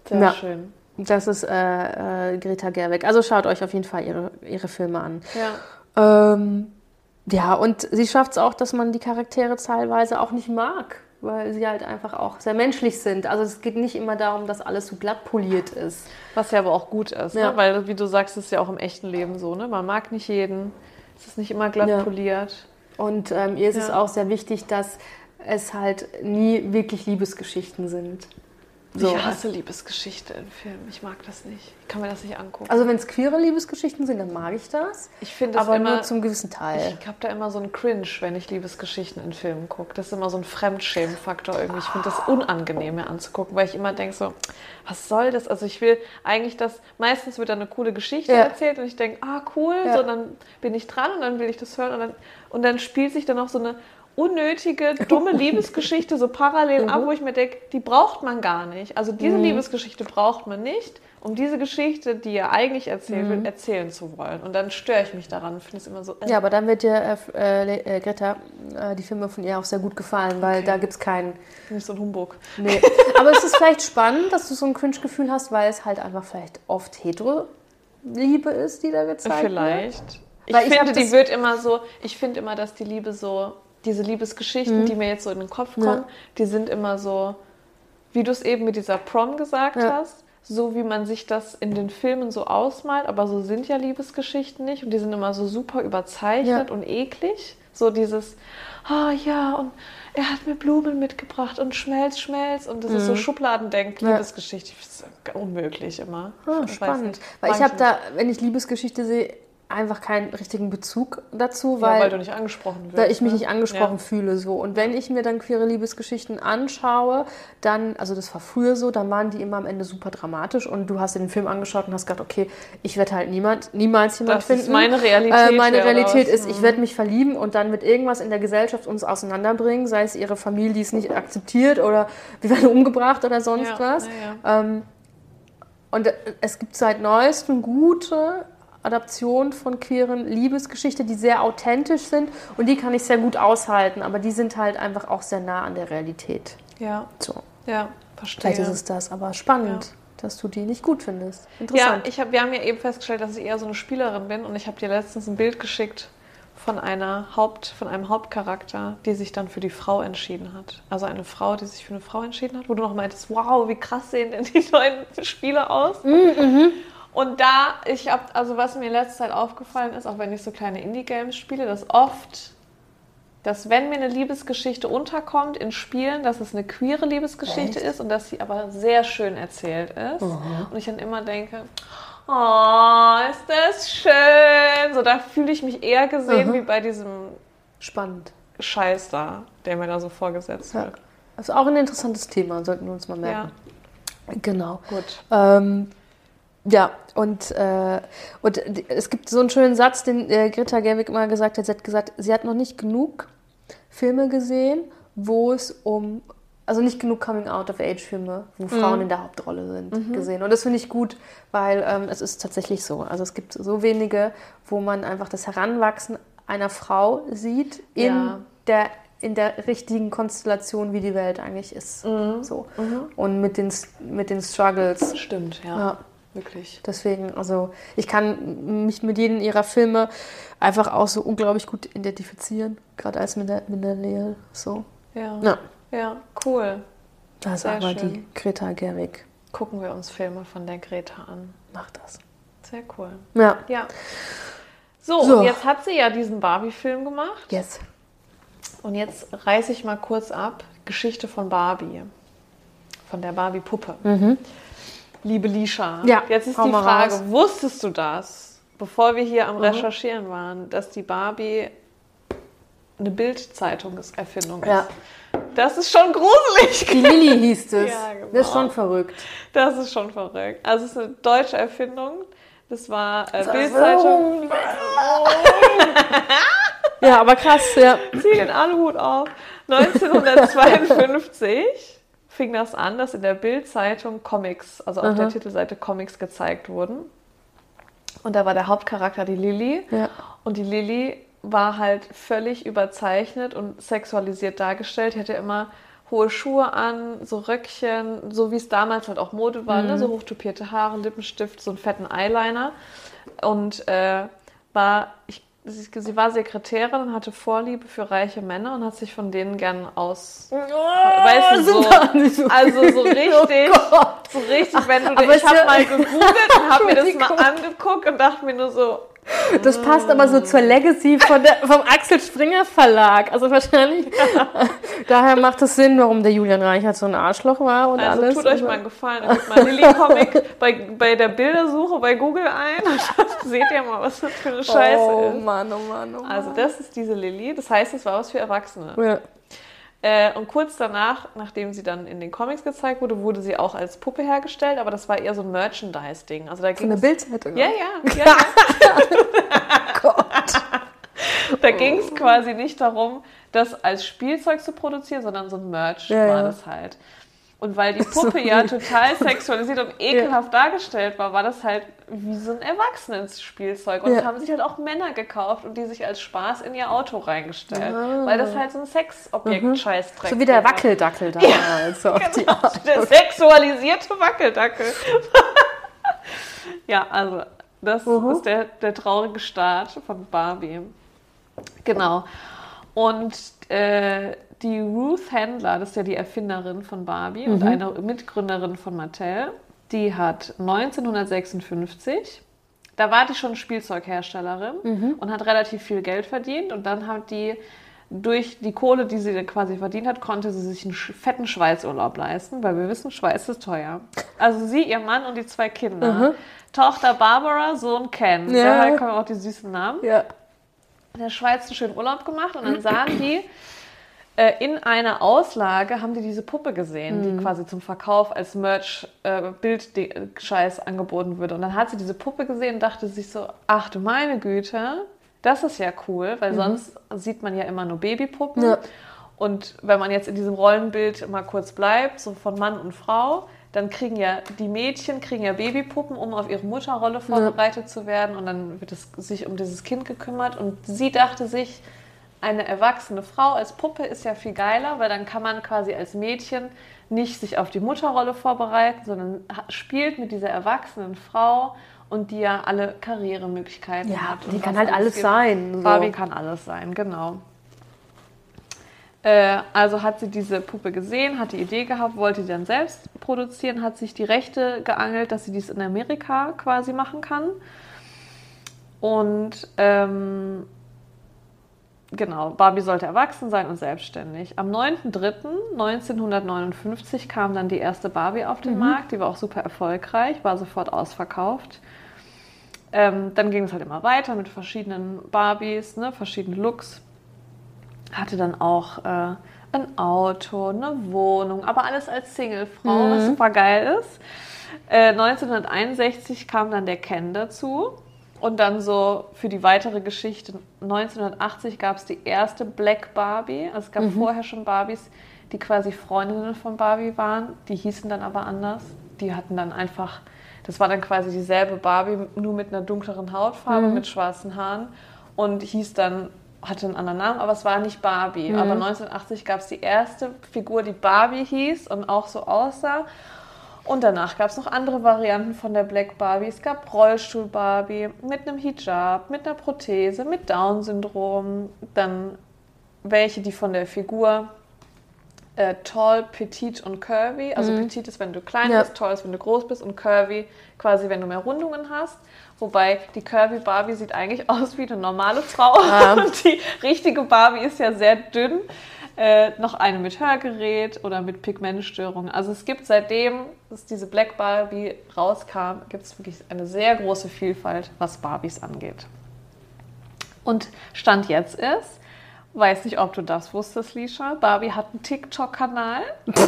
[0.08, 0.72] Sehr schön.
[0.96, 3.04] Das ist äh, äh, Greta Gerwig.
[3.04, 5.22] Also schaut euch auf jeden Fall ihre, ihre Filme an.
[5.34, 6.32] Ja.
[6.34, 6.72] Ähm,
[7.32, 11.52] ja, und sie schafft es auch, dass man die Charaktere teilweise auch nicht mag, weil
[11.52, 13.26] sie halt einfach auch sehr menschlich sind.
[13.26, 16.06] Also es geht nicht immer darum, dass alles so glatt poliert ist.
[16.34, 17.40] Was ja aber auch gut ist, ne?
[17.40, 17.50] ja.
[17.52, 17.56] ne?
[17.56, 19.54] weil wie du sagst, ist ja auch im echten Leben so.
[19.54, 19.68] Ne?
[19.68, 20.72] Man mag nicht jeden,
[21.18, 22.02] es ist nicht immer glatt ja.
[22.02, 22.66] poliert.
[22.96, 23.84] Und ähm, ihr ist ja.
[23.84, 24.98] es auch sehr wichtig, dass
[25.46, 28.28] es halt nie wirklich Liebesgeschichten sind.
[28.92, 29.14] So.
[29.14, 30.88] Ich hasse Liebesgeschichte in Filmen.
[30.88, 31.72] Ich mag das nicht.
[31.82, 32.68] Ich kann mir das nicht angucken.
[32.70, 35.10] Also wenn es queere Liebesgeschichten sind, dann mag ich das.
[35.20, 36.98] Ich finde aber immer, nur zum gewissen Teil.
[37.00, 39.94] Ich habe da immer so einen Cringe, wenn ich Liebesgeschichten in Filmen gucke.
[39.94, 41.78] Das ist immer so ein Fremdschämenfaktor irgendwie.
[41.78, 44.34] Ich finde das unangenehm mir anzugucken, weil ich immer denke so,
[44.88, 45.46] was soll das?
[45.46, 48.38] Also ich will eigentlich das, meistens wird da eine coole Geschichte ja.
[48.38, 49.96] erzählt und ich denke, ah cool, ja.
[49.96, 52.14] so dann bin ich dran und dann will ich das hören und dann,
[52.48, 53.76] und dann spielt sich dann auch so eine
[54.16, 57.06] unnötige, dumme Liebesgeschichte so parallel ab, mhm.
[57.06, 58.96] wo ich mir denke, die braucht man gar nicht.
[58.96, 59.44] Also diese mhm.
[59.44, 63.44] Liebesgeschichte braucht man nicht, um diese Geschichte, die er eigentlich erzählen will, mhm.
[63.44, 64.40] erzählen zu wollen.
[64.40, 66.16] Und dann störe ich mich daran, finde es immer so.
[66.20, 66.30] Äh.
[66.30, 68.36] Ja, aber dann wird dir, äh, äh, Greta,
[68.74, 70.66] äh, die Filme von ihr auch sehr gut gefallen, weil okay.
[70.66, 71.34] da gibt es keinen.
[71.68, 72.36] Nicht so ein Humbug.
[72.56, 72.80] Nee.
[73.18, 76.24] aber es ist vielleicht spannend, dass du so ein Cringe-Gefühl hast, weil es halt einfach
[76.24, 77.46] vielleicht oft hetero
[78.02, 80.00] Liebe ist, die da gezeigt vielleicht.
[80.00, 80.10] wird.
[80.10, 80.20] Vielleicht.
[80.46, 83.52] Ich weil finde, ich die wird immer so, ich finde immer, dass die Liebe so
[83.84, 84.86] diese Liebesgeschichten, mhm.
[84.86, 86.08] die mir jetzt so in den Kopf kommen, ja.
[86.38, 87.34] die sind immer so,
[88.12, 89.92] wie du es eben mit dieser Prom gesagt ja.
[89.94, 93.76] hast, so wie man sich das in den Filmen so ausmalt, aber so sind ja
[93.76, 96.74] Liebesgeschichten nicht und die sind immer so super überzeichnet ja.
[96.74, 97.56] und eklig.
[97.72, 98.36] So dieses,
[98.84, 99.70] ah oh, ja, und
[100.12, 102.96] er hat mir Blumen mitgebracht und Schmelz, Schmelz und das mhm.
[102.96, 103.16] ist so mhm.
[103.16, 104.72] Schubladendenk, Liebesgeschichte.
[104.76, 106.32] Das ist unmöglich immer.
[106.46, 107.20] Ah, spannend.
[107.40, 109.34] Weil ich habe da, wenn ich Liebesgeschichte sehe,
[109.70, 112.96] einfach keinen richtigen Bezug dazu, weil, ja, weil du nicht angesprochen wirst.
[112.96, 113.38] Weil ich mich ne?
[113.38, 113.98] nicht angesprochen ja.
[113.98, 114.54] fühle so.
[114.54, 117.24] Und wenn ich mir dann queere Liebesgeschichten anschaue,
[117.60, 120.88] dann, also das war früher so, dann waren die immer am Ende super dramatisch und
[120.88, 122.50] du hast dir den Film angeschaut und hast gedacht, okay,
[122.82, 124.62] ich werde halt niemand, niemals jemand das finden.
[124.62, 125.50] Ist meine Realität.
[125.50, 126.62] Äh, meine Realität ist, ich mhm.
[126.62, 130.36] werde mich verlieben und dann wird irgendwas in der Gesellschaft uns auseinanderbringen, sei es ihre
[130.36, 132.08] Familie, die es nicht akzeptiert oder
[132.40, 134.08] wir werden umgebracht oder sonst ja, was.
[134.44, 134.82] Ähm,
[135.92, 138.44] und es gibt seit neuestem gute
[138.82, 144.02] Adaption von queeren Liebesgeschichte, die sehr authentisch sind und die kann ich sehr gut aushalten,
[144.02, 146.56] aber die sind halt einfach auch sehr nah an der Realität.
[146.78, 147.06] Ja.
[147.18, 147.34] So.
[147.66, 148.52] Ja, verstehe.
[148.52, 149.86] Vielleicht ist es das, aber spannend.
[149.86, 149.92] Ja.
[150.22, 151.46] Dass du die nicht gut findest.
[151.58, 152.04] Interessant.
[152.04, 154.44] Ja, ich hab, wir haben ja eben festgestellt, dass ich eher so eine Spielerin bin
[154.44, 156.10] und ich habe dir letztens ein Bild geschickt
[156.62, 160.82] von einer Haupt, von einem Hauptcharakter, die sich dann für die Frau entschieden hat.
[160.90, 163.66] Also eine Frau, die sich für eine Frau entschieden hat, wo du noch meintest, wow,
[163.66, 166.04] wie krass sehen denn die neuen Spiele aus?
[166.04, 166.12] Mhm.
[166.12, 166.72] mhm.
[167.12, 170.42] Und da, ich habe, also was mir in letzter Zeit aufgefallen ist, auch wenn ich
[170.42, 172.52] so kleine Indie-Games spiele, dass oft,
[173.42, 177.88] dass wenn mir eine Liebesgeschichte unterkommt in Spielen, dass es eine queere Liebesgeschichte Echt?
[177.88, 180.22] ist und dass sie aber sehr schön erzählt ist.
[180.22, 180.66] Mhm.
[180.70, 181.62] Und ich dann immer denke,
[182.28, 184.94] oh, ist das schön.
[184.94, 186.52] So, da fühle ich mich eher gesehen mhm.
[186.52, 187.28] wie bei diesem
[187.80, 188.32] Spannend.
[188.60, 190.84] Scheiß da, der mir da so vorgesetzt ja.
[190.84, 190.94] wird.
[191.36, 193.50] Das ist auch ein interessantes Thema, sollten wir uns mal merken.
[194.28, 194.34] Ja.
[194.42, 194.80] Genau.
[194.90, 195.24] Gut.
[195.30, 195.90] Ähm,
[196.64, 198.00] ja, und, äh,
[198.42, 201.66] und es gibt so einen schönen Satz, den äh, Greta Gerwig immer gesagt hat.
[201.66, 203.28] Sie hat gesagt, sie hat noch nicht genug
[203.88, 206.22] Filme gesehen, wo es um,
[206.66, 208.68] also nicht genug Coming-out-of-Age-Filme, wo mhm.
[208.68, 210.12] Frauen in der Hauptrolle sind, mhm.
[210.12, 210.42] gesehen.
[210.42, 211.16] Und das finde ich gut,
[211.50, 213.02] weil ähm, es ist tatsächlich so.
[213.02, 214.32] Also es gibt so wenige,
[214.66, 218.40] wo man einfach das Heranwachsen einer Frau sieht in ja.
[218.66, 218.90] der
[219.22, 222.06] in der richtigen Konstellation, wie die Welt eigentlich ist.
[222.06, 222.42] Mhm.
[222.42, 222.66] So.
[222.78, 223.02] Mhm.
[223.16, 225.18] Und mit den, mit den Struggles.
[225.18, 225.78] Stimmt, ja.
[225.78, 225.98] ja.
[226.32, 226.80] Wirklich.
[226.86, 230.08] Deswegen, also ich kann mich mit jedem ihrer Filme
[230.60, 234.36] einfach auch so unglaublich gut identifizieren, gerade als Millennial.
[234.52, 234.84] So.
[235.14, 235.40] Ja.
[235.42, 235.58] ja.
[235.90, 236.82] Ja, cool.
[237.40, 238.12] Das ist aber schön.
[238.12, 239.24] die Greta Gerwig.
[239.50, 241.52] Gucken wir uns Filme von der Greta an.
[241.72, 242.18] Mach das.
[242.62, 243.10] Sehr cool.
[243.34, 243.58] Ja.
[243.66, 243.88] Ja.
[245.02, 245.38] So, So.
[245.38, 247.50] und jetzt hat sie ja diesen Barbie-Film gemacht.
[247.50, 247.80] Yes.
[248.82, 250.62] Und jetzt reiße ich mal kurz ab.
[250.84, 252.02] Geschichte von Barbie.
[253.10, 253.96] Von der Barbie-Puppe.
[255.22, 256.02] Liebe Lisha.
[256.04, 257.22] Ja, jetzt ist die Frage, raus.
[257.26, 259.62] wusstest du das, bevor wir hier am Mhm.
[259.62, 261.68] Recherchieren waren, dass die Barbie
[262.98, 264.68] eine Bild-Zeitungserfindung ist?
[264.68, 264.86] Ja.
[265.54, 266.86] Das ist schon gruselig.
[266.90, 267.90] Die Lilly hieß es.
[267.90, 268.28] Ja, genau.
[268.32, 269.14] Das ist schon verrückt.
[269.52, 270.66] Das ist schon verrückt.
[270.66, 272.24] Also es ist eine deutsche Erfindung.
[272.68, 274.50] Das war äh, Bild-Zeitung.
[277.02, 277.98] Ja, aber krass, ja.
[278.20, 279.26] Zieh den Aluhut auf.
[279.68, 281.98] 1952
[282.40, 287.00] fing das an, dass in der Bild-Zeitung Comics, also auf der Titelseite Comics gezeigt wurden.
[288.22, 289.82] Und da war der Hauptcharakter die Lilly.
[289.90, 290.08] Ja.
[290.42, 295.16] Und die Lilly war halt völlig überzeichnet und sexualisiert dargestellt.
[295.16, 295.66] Die hatte immer
[296.10, 299.98] hohe Schuhe an, so Röckchen, so wie es damals halt auch Mode war, ne?
[299.98, 302.72] so hochtopierte Haare, Lippenstift, so einen fetten Eyeliner.
[303.42, 304.28] Und äh,
[304.72, 309.30] war, ich, sie, war Sekretärin und hatte Vorliebe für reiche Männer und hat sich von
[309.30, 310.48] denen gern aus.
[310.50, 313.70] weißt du, so, also so richtig,
[314.30, 317.36] so richtig, wenn du, Aber ich habe ja- mal gegoogelt und habe mir das mal
[317.36, 319.00] angeguckt und dachte mir nur so,
[319.62, 323.32] Das passt aber so zur Legacy von der, vom Axel Springer Verlag.
[323.32, 324.06] Also wahrscheinlich.
[325.08, 328.34] daher macht es Sinn, warum der Julian Reichert so ein Arschloch war und also alles.
[328.34, 332.46] tut euch Also- mal einen Gefallen, gebt mal Lilly-Comic bei, bei der Bildersuche bei Google
[332.46, 333.00] ein und
[333.50, 335.44] seht ihr mal, was das für eine Scheiße oh, ist.
[335.44, 336.30] Mann, oh Mann, oh Mann.
[336.30, 338.94] Also das ist diese Lilly, das heißt, es war was für Erwachsene.
[338.96, 339.18] ja.
[340.02, 343.74] Äh, und kurz danach, nachdem sie dann in den Comics gezeigt wurde, wurde sie auch
[343.74, 346.48] als Puppe hergestellt, aber das war eher so ein Merchandise-Ding.
[346.48, 347.56] Also da der es Bildzeitung.
[347.56, 348.96] Ja, ja, ja, ja.
[351.60, 356.08] Da ging es quasi nicht darum, das als Spielzeug zu produzieren, sondern so ein Merch
[356.08, 356.96] Ja, war das halt.
[357.60, 361.82] Und weil die So Puppe ja total sexualisiert und ekelhaft dargestellt war, war das halt
[362.08, 364.02] wie so ein Erwachsenenspielzeug.
[364.02, 364.24] Und Ja.
[364.24, 367.94] haben sich halt auch Männer gekauft und die sich als Spaß in ihr Auto reingestellt.
[367.94, 368.24] Ah.
[368.26, 370.64] Weil das halt so ein Sexobjekt-Scheißdreck So wie der.
[370.64, 372.02] Wackeldackel damals.
[372.02, 372.86] so auf die Genau, Art.
[372.86, 374.86] der sexualisierte Wackeldackel.
[376.86, 377.42] ja, also
[377.82, 378.30] das Mhm.
[378.30, 380.80] ist der, der traurige Start von Barbie.
[381.84, 382.24] Genau.
[382.94, 383.36] Und
[383.68, 388.94] äh, die Ruth Handler, das ist ja die Erfinderin von Barbie und eine Mitgründerin von
[388.96, 389.52] Mattel,
[389.92, 392.42] die hat 1956,
[392.96, 397.56] da war die schon Spielzeugherstellerin und hat relativ viel Geld verdient und dann hat die
[398.12, 402.60] durch die Kohle, die sie quasi verdient hat, konnte sie sich einen fetten Schweizurlaub leisten,
[402.62, 404.00] weil wir wissen, Schweiz ist teuer.
[404.36, 406.34] Also sie, ihr Mann und die zwei Kinder.
[406.72, 408.52] Tochter Barbara, Sohn Ken.
[408.52, 408.64] Ja.
[408.78, 410.24] Daher kommen auch die süßen Namen Ja.
[411.14, 413.42] in der Schweiz einen schönen Urlaub gemacht und dann sahen die
[414.40, 419.06] äh, in einer Auslage, haben die diese Puppe gesehen, die quasi zum Verkauf als Merch
[419.22, 419.42] äh,
[420.86, 421.54] angeboten würde.
[421.56, 425.04] Und dann hat sie diese Puppe gesehen und dachte sich so, ach du meine Güte,
[425.42, 428.62] das ist ja cool, weil sonst sieht man ja immer nur Babypuppen.
[428.62, 428.78] Ja.
[429.36, 433.46] Und wenn man jetzt in diesem Rollenbild mal kurz bleibt, so von Mann und Frau,
[433.72, 438.36] dann kriegen ja die Mädchen kriegen ja Babypuppen, um auf ihre Mutterrolle vorbereitet zu werden.
[438.36, 440.58] Und dann wird es sich um dieses Kind gekümmert.
[440.58, 441.82] Und sie dachte sich,
[442.40, 446.14] eine erwachsene Frau als Puppe ist ja viel geiler, weil dann kann man quasi als
[446.14, 446.68] Mädchen
[447.08, 451.74] nicht sich auf die Mutterrolle vorbereiten, sondern spielt mit dieser erwachsenen Frau
[452.08, 454.38] und die ja alle Karrieremöglichkeiten Ja, hat.
[454.50, 455.22] die kann halt alles gibt.
[455.22, 455.82] sein, so.
[455.82, 457.36] Barbie kann alles sein, genau.
[459.22, 463.08] Äh, also hat sie diese Puppe gesehen, hat die Idee gehabt, wollte die dann selbst
[463.20, 467.50] produzieren, hat sich die Rechte geangelt, dass sie dies in Amerika quasi machen kann.
[469.00, 470.66] Und ähm,
[472.12, 474.58] genau, Barbie sollte erwachsen sein und selbstständig.
[474.58, 480.42] Am 9.3.1959 kam dann die erste Barbie auf den Markt, die war auch super erfolgreich,
[480.42, 481.80] war sofort ausverkauft.
[482.92, 487.00] Ähm, dann ging es halt immer weiter mit verschiedenen Barbies, ne, verschiedene Looks.
[488.12, 489.36] Hatte dann auch äh,
[489.72, 494.20] ein Auto, eine Wohnung, aber alles als Singlefrau, was super geil ist.
[494.88, 497.92] Äh, 1961 kam dann der Ken dazu.
[498.40, 503.66] Und dann so für die weitere Geschichte, 1980 gab es die erste Black Barbie.
[503.66, 505.10] Also es gab vorher schon Barbies,
[505.52, 507.54] die quasi Freundinnen von Barbie waren.
[507.68, 508.82] Die hießen dann aber anders.
[509.20, 510.22] Die hatten dann einfach,
[510.64, 514.88] das war dann quasi dieselbe Barbie, nur mit einer dunkleren Hautfarbe, mit schwarzen Haaren.
[515.36, 516.30] Und hieß dann,
[516.62, 518.54] hatte einen anderen Namen, aber es war nicht Barbie.
[518.54, 523.04] Aber 1980 gab es die erste Figur, die Barbie hieß und auch so aussah.
[523.84, 526.46] Und danach gab es noch andere Varianten von der Black Barbie.
[526.46, 531.70] Es gab Rollstuhl-Barbie mit einem Hijab, mit einer Prothese, mit Down-Syndrom.
[531.94, 532.38] Dann
[533.02, 534.48] welche, die von der Figur
[535.56, 537.54] äh, tall, petit und curvy.
[537.54, 538.80] Also petit ist, wenn du klein Ja.
[538.80, 540.46] bist, tall ist, wenn du groß bist und curvy
[540.78, 542.18] quasi, wenn du mehr Rundungen hast.
[542.58, 545.82] Wobei die Curvy Barbie sieht eigentlich aus wie eine normale Frau.
[545.82, 546.14] Ja.
[546.14, 548.60] Und die richtige Barbie ist ja sehr dünn.
[549.20, 552.30] Äh, noch eine mit Hörgerät oder mit Pigmentstörungen.
[552.30, 557.28] Also es gibt seitdem, dass diese Black Barbie rauskam, gibt es wirklich eine sehr große
[557.28, 559.04] Vielfalt, was Barbies angeht.
[560.42, 562.00] Und Stand jetzt ist,
[562.54, 566.02] weiß nicht, ob du das wusstest, Lisha, Barbie hat einen TikTok-Kanal.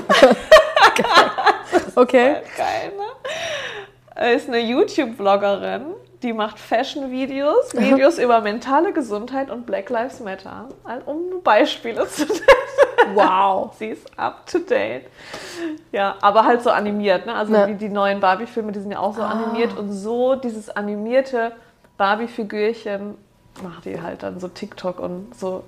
[1.94, 2.36] Okay.
[2.56, 4.34] Geil, ne?
[4.34, 10.68] Ist eine YouTube-Vloggerin, die macht Fashion-Videos, Videos über mentale Gesundheit und Black Lives Matter,
[11.06, 13.14] um Beispiele zu nennen.
[13.14, 13.74] Wow.
[13.78, 15.06] Sie ist up to date.
[15.90, 17.34] Ja, aber halt so animiert, ne?
[17.34, 17.66] Also Ja.
[17.66, 21.52] wie die neuen Barbie-Filme, die sind ja auch so animiert und so dieses animierte
[21.98, 23.16] Barbie-Figürchen
[23.62, 25.64] macht die halt dann so TikTok und so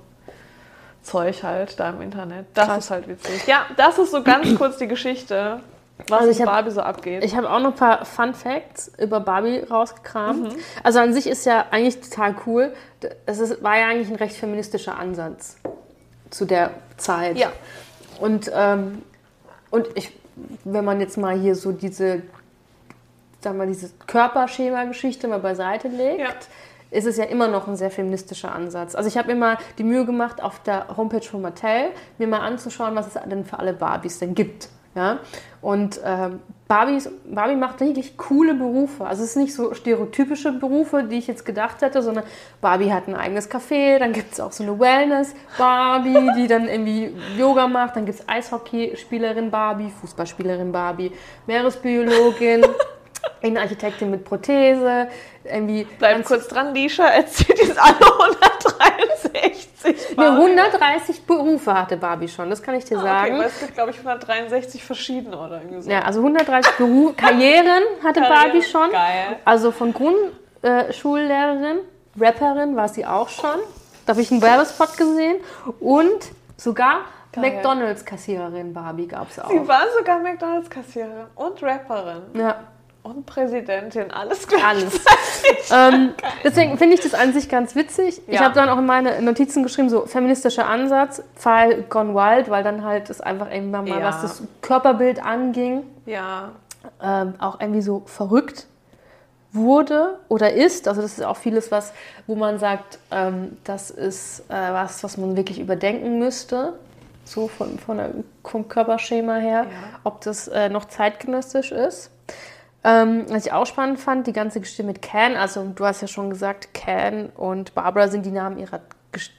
[1.03, 2.47] Zeug halt da im Internet.
[2.55, 2.85] Das Krass.
[2.85, 3.47] ist halt witzig.
[3.47, 5.61] Ja, das ist so ganz kurz die Geschichte,
[6.09, 7.25] was Also mit hab- Barbie so abgeht.
[7.25, 10.55] Ich habe auch noch ein paar Fun Facts über Barbie rausgekramt.
[10.83, 12.75] Also an sich ist ja eigentlich total cool.
[13.27, 15.57] Es ist, war ja eigentlich ein recht feministischer Ansatz
[16.31, 17.37] zu der Zeit.
[17.39, 17.53] Ja.
[18.21, 19.03] Und, ähm,
[19.71, 20.13] und ich,
[20.65, 22.23] wenn man jetzt mal hier so diese,
[23.41, 26.29] sagen wir, diese Körperschema-Geschichte mal beiseite legt, Ja.
[26.91, 28.95] ist es ja immer noch ein sehr feministischer Ansatz.
[28.95, 32.41] Also ich habe mir mal die Mühe gemacht, auf der Homepage von Mattel mir mal
[32.41, 34.69] anzuschauen, was es denn für alle Barbies denn gibt.
[34.95, 35.19] Ja?
[35.61, 39.07] Und ähm, Barbies, Barbie macht wirklich coole Berufe.
[39.07, 42.25] Also es ist nicht so stereotypische Berufe, die ich jetzt gedacht hätte, sondern
[42.61, 47.15] Barbie hat ein eigenes Café, dann gibt es auch so eine Wellness-Barbie, die dann irgendwie
[47.39, 51.13] Yoga macht, dann gibt es Eishockeyspielerin Barbie, Fußballspielerin Barbie,
[51.47, 52.65] Meeresbiologin,
[53.41, 55.09] Innenarchitektin mit Prothese,
[55.45, 59.69] irgendwie Bleib kurz dran, Lisha, erzählt jetzt alle 163
[60.17, 63.37] Nee, 130 Berufe hatte Barbie schon, das kann ich dir Ah, sagen.
[63.37, 65.91] Okay, es gibt, glaube ich, 163 verschiedene oder irgendwie so.
[65.91, 68.91] Ja, also 130 Berufe, Karrieren hatte Karriere, Barbie schon.
[68.91, 69.37] geil.
[69.45, 71.81] Also von Grundschullehrerin,
[72.19, 73.59] Rapperin war sie auch schon.
[74.07, 75.37] Da habe ich einen Werbespot gesehen.
[75.81, 77.01] Und sogar.
[77.37, 79.51] McDonalds-Kassiererin Barbie gab es auch.
[79.51, 82.57] Sie war sogar McDonalds-Kassiererin und Rapperin Ja,
[83.05, 84.11] und Präsidentin.
[84.11, 84.69] Alles klar.
[84.69, 84.99] alles.
[85.71, 88.21] ähm, deswegen finde ich das an sich ganz witzig.
[88.27, 88.41] Ich Ja.
[88.45, 92.83] habe dann auch in meine Notizen geschrieben, so feministischer Ansatz, Pfeil gone wild, weil dann
[92.85, 94.07] halt das einfach irgendwann mal, Ja.
[94.07, 96.53] was das Körperbild anging, Ja,
[97.03, 98.67] ähm, auch irgendwie so verrückt
[99.53, 100.89] wurde oder ist.
[100.89, 101.93] Also das ist auch vieles, was,
[102.27, 106.73] wo man sagt, ähm, das ist äh, was, was man wirklich überdenken müsste.
[107.27, 108.11] So von, von der,
[108.45, 109.67] vom Körperschema her,
[110.05, 112.11] ob das äh, noch zeitgenössisch ist.
[112.85, 116.09] Ähm, was ich auch spannend fand, die ganze Geschichte mit Can, also du hast ja
[116.09, 118.81] schon gesagt, Can und Barbara sind die Namen ihrer,
[119.13, 119.31] Gesch-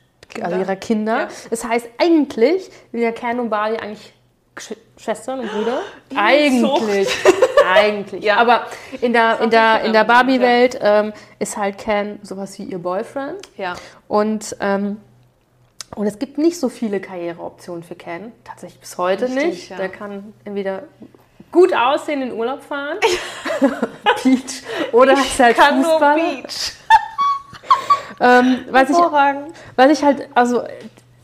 [0.41, 1.21] also ihrer Kinder.
[1.21, 1.27] Ja.
[1.51, 4.13] Das heißt, eigentlich sind ja Can und Barbie eigentlich
[4.55, 5.81] Gesch Schwestern und Brüder.
[6.09, 6.17] so.
[6.17, 7.09] Eigentlich.
[7.67, 8.23] Eigentlich.
[8.23, 8.37] Ja.
[8.37, 8.65] Aber
[9.01, 13.39] in der, in der, in der Barbie-Welt ähm, ist halt Ken sowas wie ihr Boyfriend.
[13.57, 13.73] ja.
[14.07, 14.97] Und, ähm,
[15.95, 18.31] und es gibt nicht so viele Karriereoptionen für Ken.
[18.43, 19.69] Tatsächlich bis heute Richtig, nicht.
[19.69, 19.77] ja.
[19.77, 20.83] Der kann entweder
[21.55, 22.97] gut aussehen, in Urlaub fahren,
[24.23, 26.15] Beach, oder ist halt Kann nur Fußballer.
[26.15, 26.71] Beach.
[28.17, 30.63] Ähm, was, ich, was ich halt, also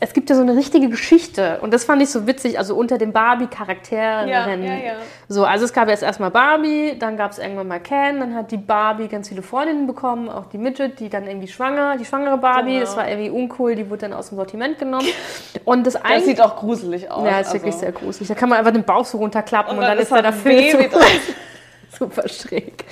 [0.04, 2.98] es gibt ja so eine richtige Geschichte und das fand ich so witzig, also unter
[2.98, 4.28] den Barbie-Charakteren.
[4.28, 4.92] Ja, ja, ja.
[5.28, 8.50] So, also es gab jetzt erstmal Barbie, dann gab es irgendwann mal Ken, dann hat
[8.50, 12.36] die Barbie ganz viele Freundinnen bekommen, auch die Midget, die dann irgendwie schwanger, die schwangere
[12.36, 12.80] Barbie, Genau.
[12.80, 15.06] das war irgendwie uncool, die wurde dann aus dem Sortiment genommen.
[15.64, 17.24] Und das Das sieht auch gruselig aus.
[17.24, 17.84] Ja, ist wirklich also.
[17.84, 18.26] sehr gruselig.
[18.28, 20.20] Da kann man einfach den Bauch so runterklappen und, Und dann, dann ist ist da
[20.22, 20.90] der Film
[21.96, 22.84] super schräg.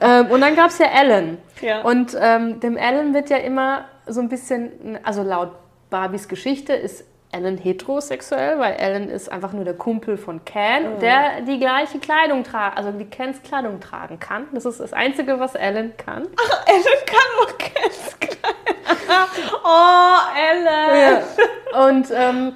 [0.00, 1.36] ähm, und dann gab es ja Ellen.
[1.60, 1.82] Ja.
[1.82, 5.50] Und ähm, dem Ellen wird ja immer so ein bisschen, also laut
[5.90, 11.00] Barbies Geschichte ist Ellen heterosexuell, weil Ellen ist einfach nur der Kumpel von Ken, Mhm.
[11.00, 14.46] der die gleiche Kleidung tragt, also die Kens Kleidung tragen kann.
[14.52, 16.22] Das ist das Einzige, was Ellen kann.
[16.66, 18.54] Ellen kann auch ganz klein.
[19.64, 21.22] Oh, Ellen.
[21.88, 22.52] Und, ähm,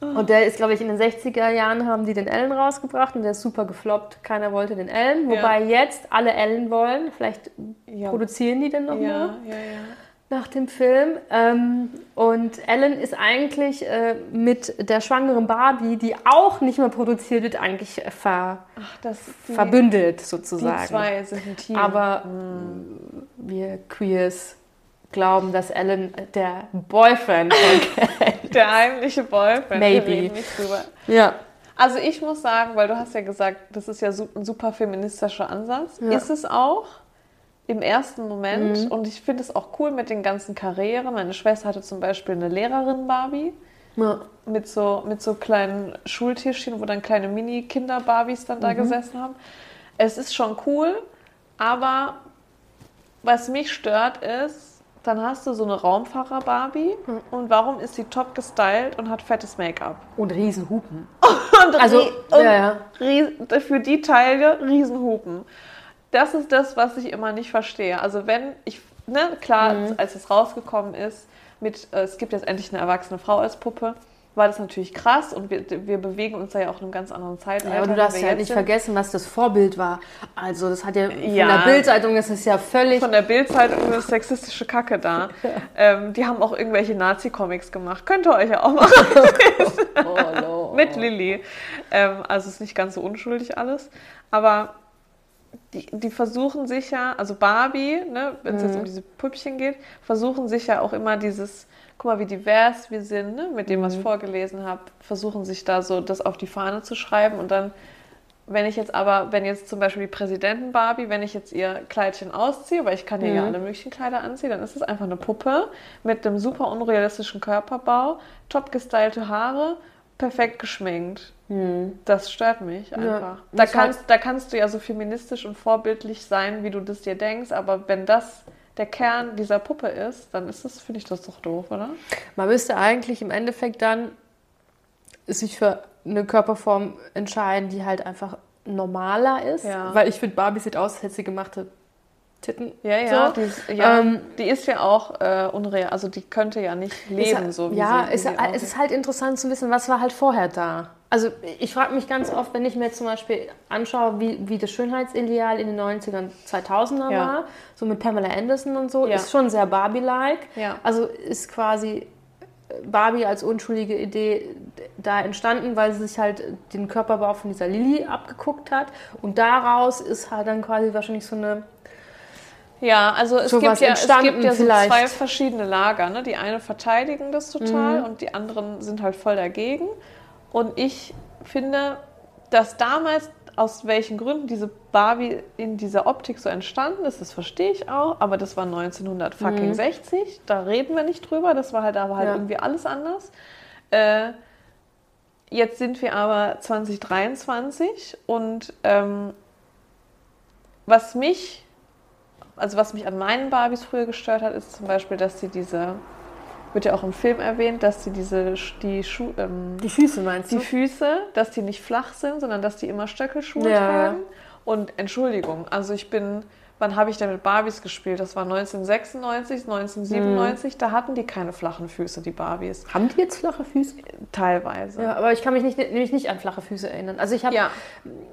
[0.00, 3.22] und der ist, glaube ich, in den 60er Jahren haben die den Ellen rausgebracht und
[3.22, 4.22] der ist super gefloppt.
[4.24, 5.30] Keiner wollte den Ellen.
[5.30, 5.36] Ja.
[5.38, 7.12] Wobei jetzt alle Ellen wollen.
[7.16, 7.50] Vielleicht
[7.86, 8.10] Ja.
[8.10, 9.80] produzieren die den nochmal Ja, ja, ja.
[10.30, 11.18] Nach dem Film.
[11.28, 17.42] Ähm, und Ellen ist eigentlich äh, mit der schwangeren Barbie, die auch nicht mehr produziert
[17.42, 18.96] wird, eigentlich äh, ver, Ach,
[19.48, 20.86] die, verbündelt die sozusagen.
[20.86, 21.76] zwei sind ein Team.
[21.76, 22.22] Aber
[23.36, 24.56] wir Queers
[25.12, 27.80] glauben, dass Ellen der Boyfriend von
[28.18, 29.80] Ken der heimliche Boyfriend.
[29.80, 30.30] Maybe.
[31.06, 31.34] Ja.
[31.76, 35.48] Also ich muss sagen, weil du hast ja gesagt, das ist ja ein super feministischer
[35.48, 35.98] Ansatz.
[36.00, 36.10] Ja.
[36.16, 36.86] Ist es auch
[37.70, 38.86] im ersten Moment.
[38.86, 38.90] Mhm.
[38.90, 41.14] Und ich finde es auch cool mit den ganzen Karrieren.
[41.14, 43.52] Meine Schwester hatte zum Beispiel eine Lehrerin Barbie
[43.94, 44.22] ja.
[44.44, 48.62] mit so, mit so kleinen Schultischchen, wo dann kleine Mini-Kinder-Barbies dann Mhm.
[48.62, 49.36] da gesessen haben.
[49.98, 51.00] Es ist schon cool,
[51.58, 52.16] aber
[53.22, 56.94] was mich stört ist, dann hast du so eine Raumfahrer-Barbie
[57.30, 59.96] und warum ist sie top gestylt und hat fettes Make-up?
[60.16, 61.06] Und Riesenhupen.
[61.66, 63.60] Und, Also, und ja, ja.
[63.60, 65.44] für die Teile Riesenhupen.
[66.10, 68.00] Das ist das, was ich immer nicht verstehe.
[68.00, 69.94] Also wenn ich, ne, klar, Mhm.
[69.96, 71.28] als es rausgekommen ist,
[71.60, 73.94] mit, äh, es gibt jetzt endlich eine erwachsene Frau als Puppe,
[74.36, 77.10] war das natürlich krass und wir, wir bewegen uns da ja auch in einem ganz
[77.10, 77.74] anderen Zeitalter.
[77.74, 78.54] Ja, aber du darfst ja jetzt nicht sind.
[78.54, 79.98] vergessen, was das Vorbild war.
[80.36, 81.48] Also das hat ja von Ja.
[81.64, 83.00] der Bildzeitung ist es ja völlig.
[83.00, 85.30] Von der Bildzeitung eine sexistische Kacke da.
[85.76, 88.06] ähm, die haben auch irgendwelche Nazi-Comics gemacht.
[88.06, 88.92] Könnt ihr euch ja auch machen.
[90.04, 90.72] Oh, no.
[90.74, 91.42] mit Lilly.
[91.90, 93.90] Ähm, also ist nicht ganz so unschuldig alles.
[94.30, 94.74] Aber
[95.74, 98.80] die, die versuchen sich ja, also Barbie, ne, wenn es jetzt Mhm.
[98.80, 101.66] um diese Püppchen geht, versuchen sich ja auch immer dieses,
[101.98, 103.98] guck mal, wie divers wir sind, ne, mit dem, was Mhm.
[103.98, 107.72] ich vorgelesen habe, versuchen sich da so das auf die Fahne zu schreiben und dann
[108.46, 111.82] wenn ich jetzt aber, wenn jetzt zum Beispiel die Präsidenten Barbie, wenn ich jetzt ihr
[111.88, 113.46] Kleidchen ausziehe, weil ich kann ihr ja Mhm.
[113.46, 115.68] alle möglichen Kleider anziehen, dann ist es einfach eine Puppe
[116.02, 119.76] mit einem super unrealistischen Körperbau, top gestylte Haare,
[120.18, 121.32] perfekt geschminkt.
[122.04, 123.20] Das stört mich einfach.
[123.20, 126.80] da, mich halt- kannst, da kannst du ja so feministisch und vorbildlich sein, wie du
[126.80, 128.44] das dir denkst, aber wenn das
[128.76, 131.90] der Kern dieser Puppe ist, dann ist das, finde ich das doch doof, oder?
[132.36, 134.12] Man müsste eigentlich im Endeffekt dann
[135.26, 139.64] sich für eine Körperform entscheiden, die halt einfach normaler ist.
[139.64, 139.94] Ja.
[139.94, 141.66] Weil ich finde, Barbie sieht aus, als hätte sie gemachte
[142.40, 142.72] Titten.
[142.82, 143.32] Ja, ja, So.
[143.34, 146.94] die, ist, ja Ähm, die ist ja auch äh, unreal, also die könnte ja nicht
[147.10, 148.54] leben, Ist- so wie ja, sie, es, sie es aussieht.
[148.62, 150.90] ist halt interessant zu wissen, was war halt vorher da.
[151.12, 154.70] Also ich frage mich ganz oft, wenn ich mir zum Beispiel anschaue, wie, wie das
[154.70, 157.18] Schönheitsideal in den 90ern, 2000er Ja.
[157.26, 159.16] war, so mit Pamela Anderson und so, Ja.
[159.16, 160.46] ist schon sehr Barbie-like.
[160.54, 160.76] Ja.
[160.84, 162.06] Also ist quasi
[162.84, 164.54] Barbie als unschuldige Idee
[164.96, 168.86] da entstanden, weil sie sich halt den Körperbau von dieser Lilly abgeguckt hat.
[169.20, 171.64] Und daraus ist halt dann quasi wahrscheinlich so eine
[172.80, 174.90] Ja, also es gibt ja, es gibt ja so vielleicht.
[174.90, 176.08] zwei verschiedene Lager.
[176.10, 176.22] Ne?
[176.22, 178.04] Die eine verteidigen das total Mhm.
[178.06, 179.86] und die anderen sind halt voll dagegen.
[180.52, 181.12] Und ich
[181.44, 181.98] finde,
[182.50, 187.70] dass damals, aus welchen Gründen diese Barbie in dieser Optik so entstanden ist, das verstehe
[187.72, 192.16] ich auch, aber das war 1960, da reden wir nicht drüber, das war halt aber
[192.16, 192.30] halt Mhm.
[192.30, 192.34] Ja.
[192.36, 193.30] irgendwie alles anders.
[193.90, 194.30] Äh,
[195.50, 199.34] jetzt sind wir aber 2023 und ähm,
[200.86, 201.64] was mich
[202.60, 205.94] also was mich an meinen Barbies früher gestört hat, ist zum Beispiel, dass sie diese,
[206.72, 210.50] wird ja auch im Film erwähnt, dass sie diese, die Schuhe, ähm, die Füße meinst
[210.52, 210.62] die du?
[210.62, 213.86] Füße, dass die nicht flach sind, sondern dass die immer Stöckelschuhe Ja.
[213.86, 214.20] tragen.
[214.64, 216.44] Und Entschuldigung, also ich bin,
[216.80, 218.18] wann habe ich denn mit Barbies gespielt?
[218.18, 222.84] Das war 1996, 1997, da hatten die keine flachen Füße, die Barbies.
[222.92, 223.94] Haben die jetzt flache Füße?
[224.32, 225.02] Teilweise.
[225.02, 227.20] Ja, aber ich kann mich nicht, nämlich nicht an flache Füße erinnern.
[227.20, 227.70] Also ich habe, Ja.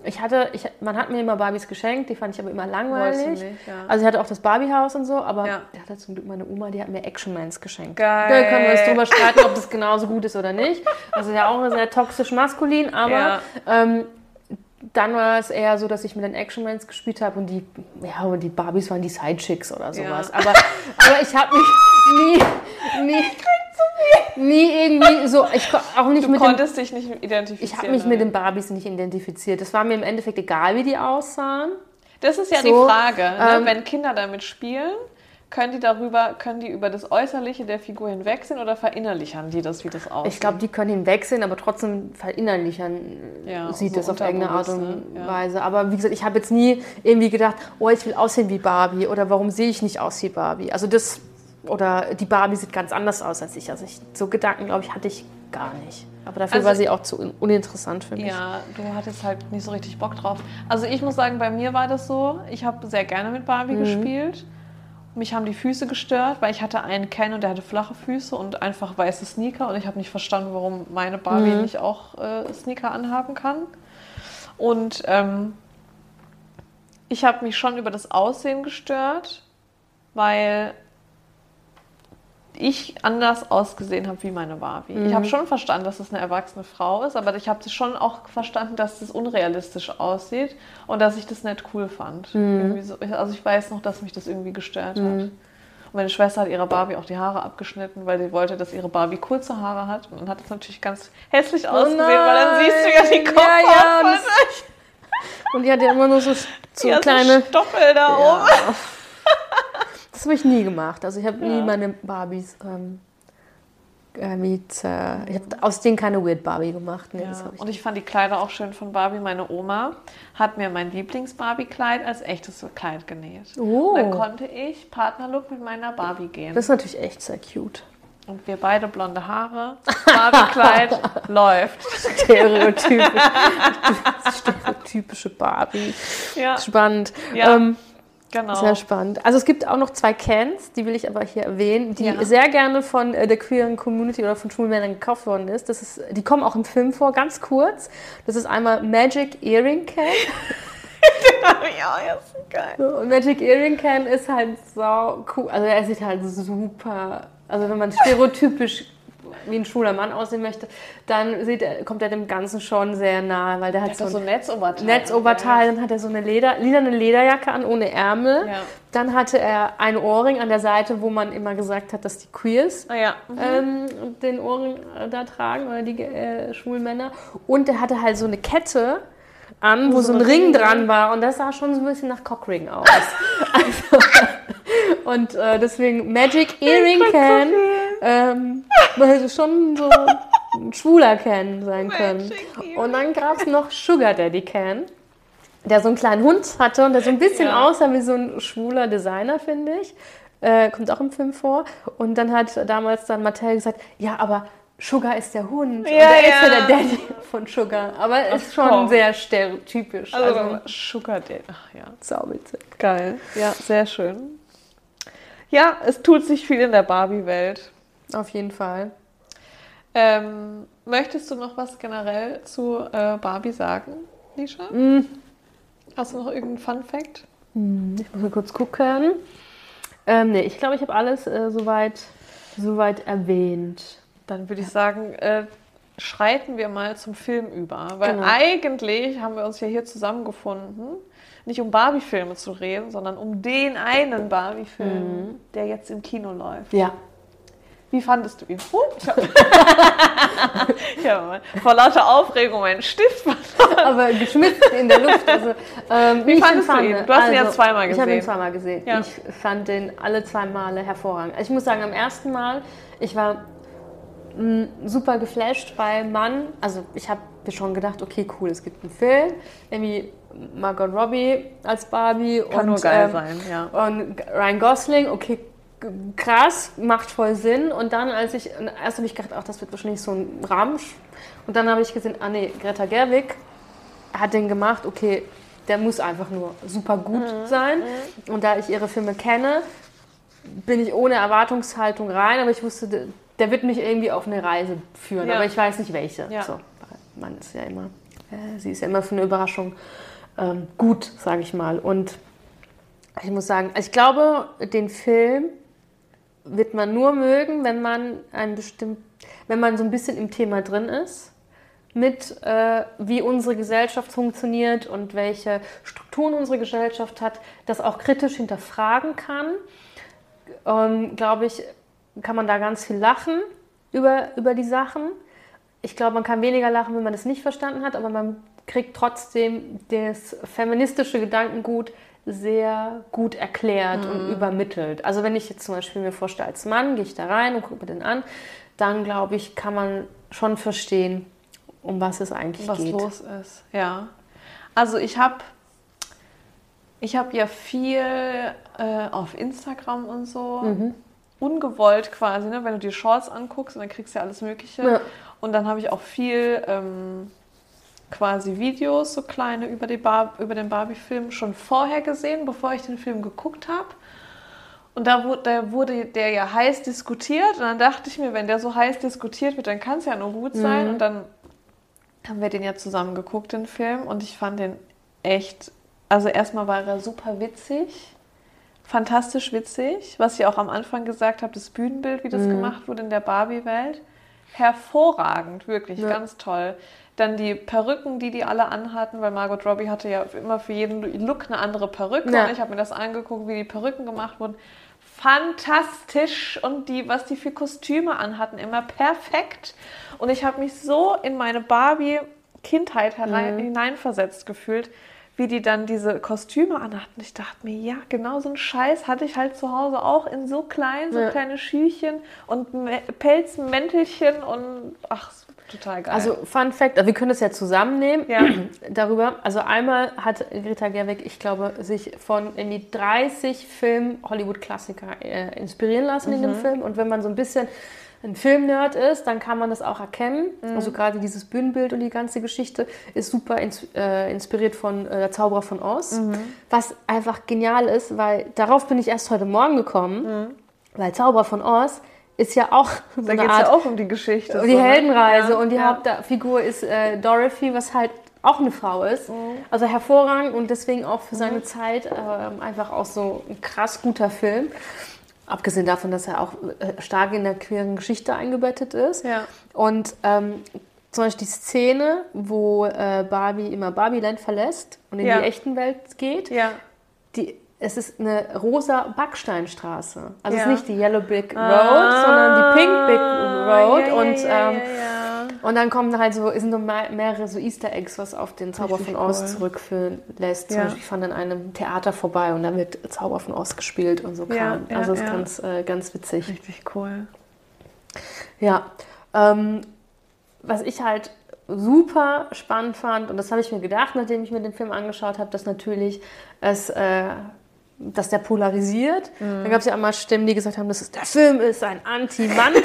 [0.03, 3.27] ich hatte, ich, man hat mir immer Barbies geschenkt, die fand ich aber immer langweilig.
[3.27, 3.73] Nicht, ja.
[3.87, 5.61] Also ich hatte auch das Barbiehaus und so, aber Ja.
[5.73, 7.97] ich hatte zum Glück meine Oma, die hat mir Actionmans geschenkt.
[7.97, 8.29] Geil.
[8.43, 10.83] Da können wir uns drüber streiten, ob das genauso gut ist oder nicht.
[11.11, 14.05] Also ja auch sehr toxisch maskulin, aber ähm,
[14.97, 17.63] dann war es eher so, dass ich mit den Actionmans gespielt habe und die,
[18.03, 20.31] ja, und die Barbies waren die Sidechicks oder sowas.
[20.33, 20.39] Ja.
[20.39, 21.67] Aber, aber ich habe mich
[23.05, 23.23] nie, nie,
[24.35, 27.71] nie irgendwie so, ich auch nicht Du mit dem konntest dich nicht identifizieren.
[27.71, 28.25] ich habe mich mit oder?
[28.25, 29.61] den Barbies nicht identifiziert.
[29.61, 31.71] Das war mir im Endeffekt egal, wie die aussahen.
[32.19, 33.21] Das ist ja So, die Frage.
[33.21, 33.47] Ne?
[33.57, 34.93] ähm, Wenn Kinder damit spielen,
[35.49, 39.85] können die darüber, können die über das Äußerliche der Figur hinwegsehen oder verinnerlichern die das,
[39.85, 40.33] wie das aussieht?
[40.33, 42.99] Ich glaube, die können hinwegsehen, aber trotzdem verinnerlichern
[43.45, 45.19] Ja, sieht so das auf irgendeine Art und ne?
[45.21, 45.27] Ja.
[45.27, 45.61] Weise.
[45.61, 49.07] Aber wie gesagt, ich habe jetzt nie irgendwie gedacht, oh, ich will aussehen wie Barbie
[49.07, 50.71] oder warum sehe ich nicht aus wie Barbie?
[50.73, 51.21] Also das,
[51.65, 53.71] oder die Barbie sieht ganz anders aus als ich.
[53.71, 56.05] Also ich, so Gedanken, glaube ich, hatte ich gar nicht.
[56.25, 58.25] Aber dafür Also- war sie auch zu un- uninteressant für mich.
[58.27, 60.39] Ja, du hattest halt nicht so richtig Bock drauf.
[60.67, 63.75] Also ich muss sagen, bei mir war das so, ich habe sehr gerne mit Barbie
[63.75, 63.79] Mhm.
[63.79, 64.45] gespielt.
[65.17, 68.35] Mich haben die Füße gestört, weil ich hatte einen Ken und der hatte flache Füße
[68.35, 71.61] und einfach weiße Sneaker und ich habe nicht verstanden, warum meine Barbie Mhm.
[71.61, 73.63] nicht auch äh, Sneaker anhaben kann.
[74.59, 75.53] Und ähm,
[77.09, 79.41] ich habe mich schon über das Aussehen gestört,
[80.13, 80.75] weil
[82.59, 84.93] ich anders ausgesehen habe wie meine Barbie.
[84.93, 85.15] Ich Mhm.
[85.15, 88.75] habe schon verstanden, dass es eine erwachsene Frau ist, aber ich habe schon auch verstanden,
[88.75, 90.55] dass es unrealistisch aussieht
[90.87, 92.33] und dass ich das nicht cool fand.
[92.35, 92.81] Mhm.
[92.83, 94.97] So, also ich weiß noch, dass mich das irgendwie gestört hat.
[94.97, 95.31] Und
[95.93, 99.17] meine Schwester hat ihrer Barbie auch die Haare abgeschnitten, weil sie wollte, dass ihre Barbie
[99.17, 100.09] kurze Haare hat.
[100.11, 103.23] Und dann hat es natürlich ganz hässlich ausgesehen, weil dann siehst du ja die.
[103.23, 104.19] Kopfhaut Ja, ja, und
[105.53, 106.33] Und die hat ja immer nur so,
[106.73, 107.39] so ja, kleine.
[107.41, 108.45] so Stoppel da Ja.
[110.17, 111.05] Das habe ich nie gemacht.
[111.05, 111.63] Also ich habe nie Ja.
[111.63, 112.99] meine Barbies ähm,
[114.15, 117.13] äh, irgendwie zer- ich habe aus denen keine Weird Barbie gemacht.
[117.13, 117.31] Nee, Ja.
[117.53, 119.19] ich Und ich fand die Kleider auch schön von Barbie.
[119.19, 119.91] Meine Oma
[120.33, 123.43] hat mir mein Lieblings-Barbie-Kleid als echtes Kleid genäht.
[123.59, 123.89] Oh.
[123.91, 126.55] Und dann konnte ich Partnerlook mit meiner Barbie gehen.
[126.55, 127.83] Das ist natürlich echt sehr cute.
[128.25, 130.99] Und wir beide blonde Haare, Barbie-Kleid
[131.29, 131.77] läuft.
[132.23, 133.07] Stereotypisch.
[134.35, 135.93] Stereotypische Barbie.
[136.35, 137.13] Ja, Spannend.
[137.35, 137.55] Ja.
[137.55, 137.77] Ähm,
[138.31, 138.55] genau.
[138.55, 139.25] Sehr spannend.
[139.25, 142.23] Also es gibt auch noch zwei Cans, die will ich aber hier erwähnen, die Ja.
[142.23, 145.69] sehr gerne von äh, der queeren Community oder von schwulen Männern gekauft worden ist.
[145.69, 146.01] Das ist.
[146.11, 147.89] Die kommen auch im Film vor, ganz kurz.
[148.25, 150.05] Das ist einmal Magic Earring Can.
[151.79, 152.85] ja, ja, ist geil.
[152.85, 155.49] Und Magic Earring Can ist halt so cool.
[155.49, 157.27] Also er sieht halt super.
[157.47, 158.85] Also wenn man stereotypisch
[159.45, 160.67] wie ein schwuler Mann aussehen möchte,
[161.05, 164.05] dann sieht er, kommt er dem Ganzen schon sehr nahe, weil der hat Das so
[164.05, 164.85] ist so ein ein Netzoberteil.
[164.85, 168.47] Netzoberteil, dann hat er so eine Leder, lilane Lederjacke an ohne Ärmel.
[168.47, 168.53] Ja.
[168.91, 172.27] Dann hatte er einen Ohrring an der Seite, wo man immer gesagt hat, dass die
[172.31, 173.15] Queers Ah, ja.
[173.39, 173.85] ähm,
[174.21, 177.11] den Ohrring äh, da tragen oder die äh, schwulen Männer.
[177.47, 179.01] Und er hatte halt so eine Kette
[179.59, 182.23] an, wo so ein Ring dran war und das sah schon so ein bisschen nach
[182.23, 182.85] Cockring aus.
[183.53, 184.05] also,
[185.05, 187.49] und äh, deswegen Magic Earring Can
[188.01, 189.89] ähm, hätte schon so
[190.59, 192.31] ein schwuler Can sein können.
[192.75, 194.83] Und dann gab es noch Sugar Daddy Can,
[195.65, 197.65] der so einen kleinen Hund hatte und der so ein bisschen Ja.
[197.67, 199.93] aussah wie so ein schwuler Designer, finde ich.
[200.41, 201.65] Äh, kommt auch im Film vor.
[201.97, 204.47] Und dann hat damals dann Mattel gesagt, ja, aber
[204.79, 205.79] Sugar ist der Hund.
[205.79, 206.49] und Ja, er ist ja ja.
[206.67, 206.99] der Daddy
[207.31, 207.93] von Sugar.
[207.97, 208.89] Aber ist schon course.
[208.89, 210.13] sehr stereotypisch.
[210.13, 211.41] Also, Also, Sugar Daddy.
[211.51, 211.85] Ach ja.
[211.99, 212.59] sauwitzig.
[212.77, 213.19] Geil.
[213.33, 214.39] Ja, sehr schön.
[215.49, 217.71] Ja, es tut sich viel in der Barbie-Welt.
[218.13, 218.91] Auf jeden Fall.
[219.93, 223.93] Ähm, möchtest du noch was generell zu äh, Barbie sagen,
[224.35, 224.71] Lisha?
[224.71, 225.05] Mm.
[225.95, 227.23] Hast du noch irgendeinen Fun-Fact?
[227.55, 229.13] Ich muss mal kurz gucken.
[230.05, 232.01] Ähm, nee, ich glaube, ich habe alles äh, soweit,
[232.55, 233.97] soweit erwähnt.
[234.27, 235.45] Dann würde ich sagen, äh,
[235.97, 237.87] schreiten wir mal zum Film über.
[237.97, 238.27] Weil Genau.
[238.27, 240.97] eigentlich haben wir uns ja hier zusammengefunden,
[241.45, 246.73] nicht um Barbie-Filme zu reden, sondern um den einen Barbie-Film, der jetzt im Kino läuft.
[246.73, 246.93] Ja.
[247.89, 248.57] Wie fandest du ihn?
[248.73, 248.79] Oh,
[250.97, 253.79] ich hab vor lauter Aufregung meinen Stift verloren.
[253.79, 255.27] aber geschmitzt in der Luft.
[255.27, 255.55] Also,
[255.89, 256.97] ähm, Wie fandest du ihn?
[257.05, 258.21] Du hast ihn ja zweimal Ich habe ihn gesehen.
[258.23, 258.83] zweimal gesehen.
[258.85, 258.99] Ja.
[258.99, 259.07] Ich
[259.41, 261.33] fand den alle zwei Male hervorragend.
[261.37, 262.61] Also ich muss sagen, am ersten Mal,
[262.99, 263.45] ich war
[264.37, 268.83] mh, super geflasht, weil man, also ich habe mir schon gedacht, okay, cool, es gibt
[268.83, 269.33] einen Film,
[269.69, 270.11] irgendwie
[270.55, 273.63] Margot Robbie als Barbie Kann und, nur geil ähm, sein, ja.
[273.87, 275.39] und Ryan Gosling, okay,
[276.15, 277.71] krass, macht voll Sinn.
[277.71, 278.49] Und dann, als ich,
[278.83, 280.95] erst habe ich gedacht, ach, das wird wahrscheinlich so ein Ramsch.
[281.45, 283.35] Und dann habe ich gesehen, ah nee, Greta Gerwig
[284.13, 285.23] hat den gemacht, okay,
[285.67, 287.81] der muss einfach nur super gut sein.
[288.29, 289.61] Und da ich ihre Filme kenne,
[290.43, 292.87] bin ich ohne Erwartungshaltung rein, aber ich wusste,
[293.37, 295.35] der- wird mich irgendwie auf eine Reise führen, Ja.
[295.35, 296.27] aber ich weiß nicht welche.
[296.31, 296.41] Ja.
[296.43, 296.59] So,
[297.17, 297.89] man ist ja immer,
[298.31, 299.75] äh, sie ist ja immer für eine Überraschung
[300.39, 301.77] ähm, gut, sage ich mal.
[301.79, 302.17] Und
[303.21, 305.45] ich muss sagen, also ich glaube, den Film
[306.55, 308.99] wird man nur mögen, wenn man ein bestimmt,
[309.47, 311.31] wenn man so ein bisschen im Thema drin ist,
[311.93, 318.35] mit äh, wie unsere Gesellschaft funktioniert und welche Strukturen unsere Gesellschaft hat, das auch kritisch
[318.35, 319.47] hinterfragen kann.
[320.65, 321.63] Ähm, glaube ich,
[322.21, 323.41] kann man da ganz viel lachen
[323.91, 325.09] über, über die Sachen.
[325.81, 328.95] Ich glaube, man kann weniger lachen, wenn man es nicht verstanden hat, aber man kriegt
[328.95, 331.91] trotzdem das feministische Gedankengut
[332.29, 335.05] sehr gut erklärt und übermittelt.
[335.05, 337.61] Also wenn ich jetzt zum Beispiel mir vorstelle, als Mann gehe ich da rein und
[337.61, 338.21] gucke mir den an,
[338.75, 341.25] dann glaube ich, kann man schon verstehen,
[341.81, 342.91] um was es eigentlich was geht.
[342.91, 343.63] los ist.
[343.71, 344.07] Ja.
[344.75, 345.37] Also ich habe
[346.99, 347.99] ich habe ja viel
[348.77, 350.93] äh, auf Instagram und so Mhm.
[351.39, 352.63] ungewollt quasi, ne?
[352.63, 354.83] wenn du die Shorts anguckst und dann kriegst du ja alles Mögliche.
[354.83, 354.99] Ja.
[355.39, 357.31] Und dann habe ich auch viel ähm,
[358.11, 362.97] quasi Videos, so kleine über, Bar über den Barbie-Film schon vorher gesehen, bevor ich den
[362.97, 363.89] Film geguckt habe.
[364.95, 367.53] Und da wurde, da wurde der ja heiß diskutiert.
[367.55, 370.15] Und dann dachte ich mir, wenn der so heiß diskutiert wird, dann kann es ja
[370.15, 370.89] nur gut sein.
[370.89, 371.23] Und dann
[372.27, 374.03] haben wir den ja zusammen geguckt, den Film.
[374.07, 374.73] Und ich fand den
[375.21, 375.71] echt,
[376.09, 378.15] also erstmal war er super witzig,
[378.83, 380.15] fantastisch witzig.
[380.17, 383.19] Was ich auch am Anfang gesagt habe, das Bühnenbild, wie das gemacht wurde in der
[383.19, 384.01] Barbie-Welt.
[384.53, 386.09] Hervorragend, wirklich, Ja.
[386.09, 386.75] ganz toll.
[387.17, 391.25] Dann die Perücken, die die alle anhatten, weil Margot Robbie hatte ja immer für jeden
[391.25, 392.31] Look eine andere Perücke.
[392.31, 392.45] Ja.
[392.45, 394.55] Und ich habe mir das angeguckt, wie die Perücken gemacht wurden.
[394.99, 396.59] Fantastisch.
[396.63, 399.73] Und die, was die für Kostüme anhatten, immer perfekt.
[400.19, 404.91] Und ich habe mich so in meine Barbie-Kindheit herein, hineinversetzt gefühlt,
[405.37, 407.19] wie die dann diese Kostüme anhatten.
[407.21, 410.47] Ich dachte mir, ja, genau so einen Scheiß hatte ich halt zu Hause auch in
[410.47, 411.29] so klein, so Ja.
[411.29, 412.15] kleine Schüchen
[412.45, 412.67] und
[413.19, 415.31] Pelzmäntelchen und ach,
[415.69, 416.13] total geil.
[416.13, 418.41] Also Fun Fact, wir können das ja zusammennehmen Ja.
[418.89, 419.35] darüber.
[419.43, 426.05] Also einmal hat Greta Gerwig, ich glaube, sich von irgendwie 30 Film Hollywood-Klassiker äh, inspirieren
[426.05, 426.55] lassen in dem Mhm.
[426.55, 426.81] Film.
[426.81, 427.67] Und wenn man so ein bisschen
[428.23, 430.47] ein Filmnerd ist, dann kann man das auch erkennen.
[430.63, 430.75] Mhm.
[430.75, 435.19] Also gerade dieses Bühnenbild und die ganze Geschichte ist super ins, äh, inspiriert von äh,
[435.19, 436.13] Der Zauberer von Oz.
[436.19, 436.33] Mhm.
[436.71, 440.55] Was einfach genial ist, weil darauf bin ich erst heute Morgen gekommen,
[440.95, 442.01] weil Zauberer von Oz
[442.37, 443.25] ist ja auch so Mhm.
[443.25, 444.61] da eine geht es ja auch um die Geschichte.
[444.63, 444.83] die so, ne?
[444.83, 445.95] Heldenreise Ja, und die ja.
[446.05, 448.11] Hauptfigur ist äh, Dorothy, was halt
[448.43, 449.29] auch eine Frau ist.
[449.29, 449.35] Mhm.
[449.71, 454.29] Also hervorragend und deswegen auch für seine Zeit ähm, einfach auch so ein krass guter
[454.29, 454.67] Film.
[455.47, 459.23] Abgesehen davon, dass er auch äh, stark in der queeren Geschichte eingebettet ist.
[459.25, 459.45] Ja.
[459.73, 460.61] Und ähm,
[461.11, 466.17] zum Beispiel die Szene, wo äh, Barbie immer Barbieland verlässt und in die echten Welt
[466.17, 466.71] geht, Ja.
[467.35, 470.31] die, es ist eine rosa Backsteinstraße.
[470.41, 470.71] Also es Ja.
[470.71, 474.07] ist nicht die Yellow Brick Road, Ah, sondern die Pink Brick Road.
[474.07, 478.17] Ja, und, ja, ähm, und dann kommen halt so, sind mehr- mehrere so Easter Eggs,
[478.17, 479.47] was auf den Zauber Richtig von Oz cool.
[479.47, 480.71] zurückführen lässt.
[480.71, 480.81] Zum.
[480.81, 484.35] Beispiel, ich fand in einem Theater vorbei und da wird Zauber von Oz gespielt und
[484.35, 484.87] so kam.
[484.89, 486.47] also das ist ganz, äh, ganz witzig.
[486.49, 487.27] Richtig cool.
[488.59, 488.87] Ja.
[489.33, 489.81] Ähm,
[490.63, 491.31] was ich halt
[491.67, 495.37] super spannend fand, und das habe ich mir gedacht, nachdem ich mir den Film angeschaut
[495.37, 496.21] habe, dass natürlich
[496.61, 497.25] es, äh,
[497.99, 499.31] dass der polarisiert.
[499.39, 499.63] Mhm.
[499.63, 501.99] Da gab es ja einmal Stimmen, die gesagt haben, das ist, der Film ist ein
[502.03, 502.83] Anti-Mann-Film,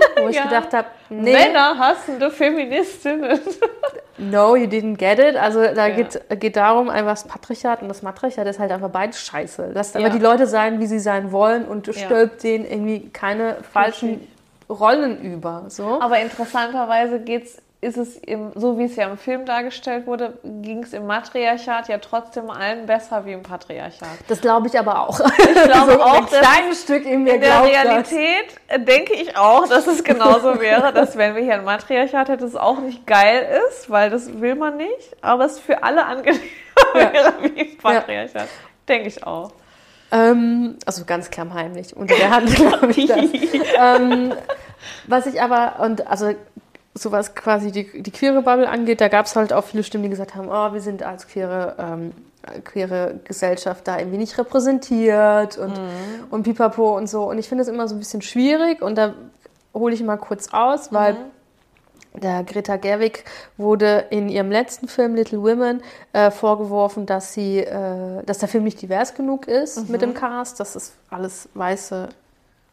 [0.22, 0.44] wo ich Ja.
[0.44, 3.38] gedacht habe, nee, Männer hassende Feministinnen.
[4.18, 5.36] no, you didn't get it.
[5.36, 5.96] Also da Ja.
[5.96, 9.70] geht, geht darum, einfach das Patriarchat und das Matriarchat ist halt einfach beides scheiße.
[9.74, 10.00] Lasst Ja.
[10.00, 11.92] aber die Leute sein, wie sie sein wollen und Ja.
[11.92, 14.26] stülpt denen irgendwie keine falschen
[14.70, 15.64] Rollen über.
[15.68, 16.00] So.
[16.00, 20.82] Aber interessanterweise geht's, ist es im, so wie es ja im Film dargestellt wurde, ging
[20.82, 24.08] es im Matriarchat ja trotzdem allen besser wie im Patriarchat.
[24.26, 25.20] Das glaube ich aber auch.
[25.20, 27.84] Ich glaube so auch, ein dass kleines Stück in mir in der glaubt das.
[27.84, 32.28] Realität äh, denke ich auch, dass es genauso wäre, dass wenn wir hier ein Matriarchat
[32.30, 36.04] hätten, es auch nicht geil ist, weil das will man nicht, aber es für alle
[36.06, 36.40] angenehmer
[36.94, 37.12] Ja.
[37.12, 38.48] wäre wie im Patriarchat.
[38.88, 39.52] Denke ich auch.
[40.10, 43.18] Ähm, also ganz klammheimlich unter der Hand, glaube ich das.
[43.78, 44.32] ähm,
[45.06, 46.34] was ich aber, und also
[46.94, 50.04] so was quasi die, die queere Bubble angeht, da gab es halt auch viele Stimmen,
[50.04, 52.12] die gesagt haben, oh, wir sind als queere, ähm,
[52.64, 55.72] queere Gesellschaft da irgendwie nicht repräsentiert und,
[56.30, 57.28] und pipapo und so.
[57.28, 59.14] Und ich finde es immer so ein bisschen schwierig und da
[59.72, 61.16] hole ich mal kurz aus, weil
[62.14, 63.24] der Greta Gerwig
[63.56, 65.82] wurde in ihrem letzten Film Little Women
[66.12, 70.60] äh, vorgeworfen, dass sie, äh, dass der Film nicht divers genug ist mit dem Cast,
[70.60, 72.08] dass es alles weiße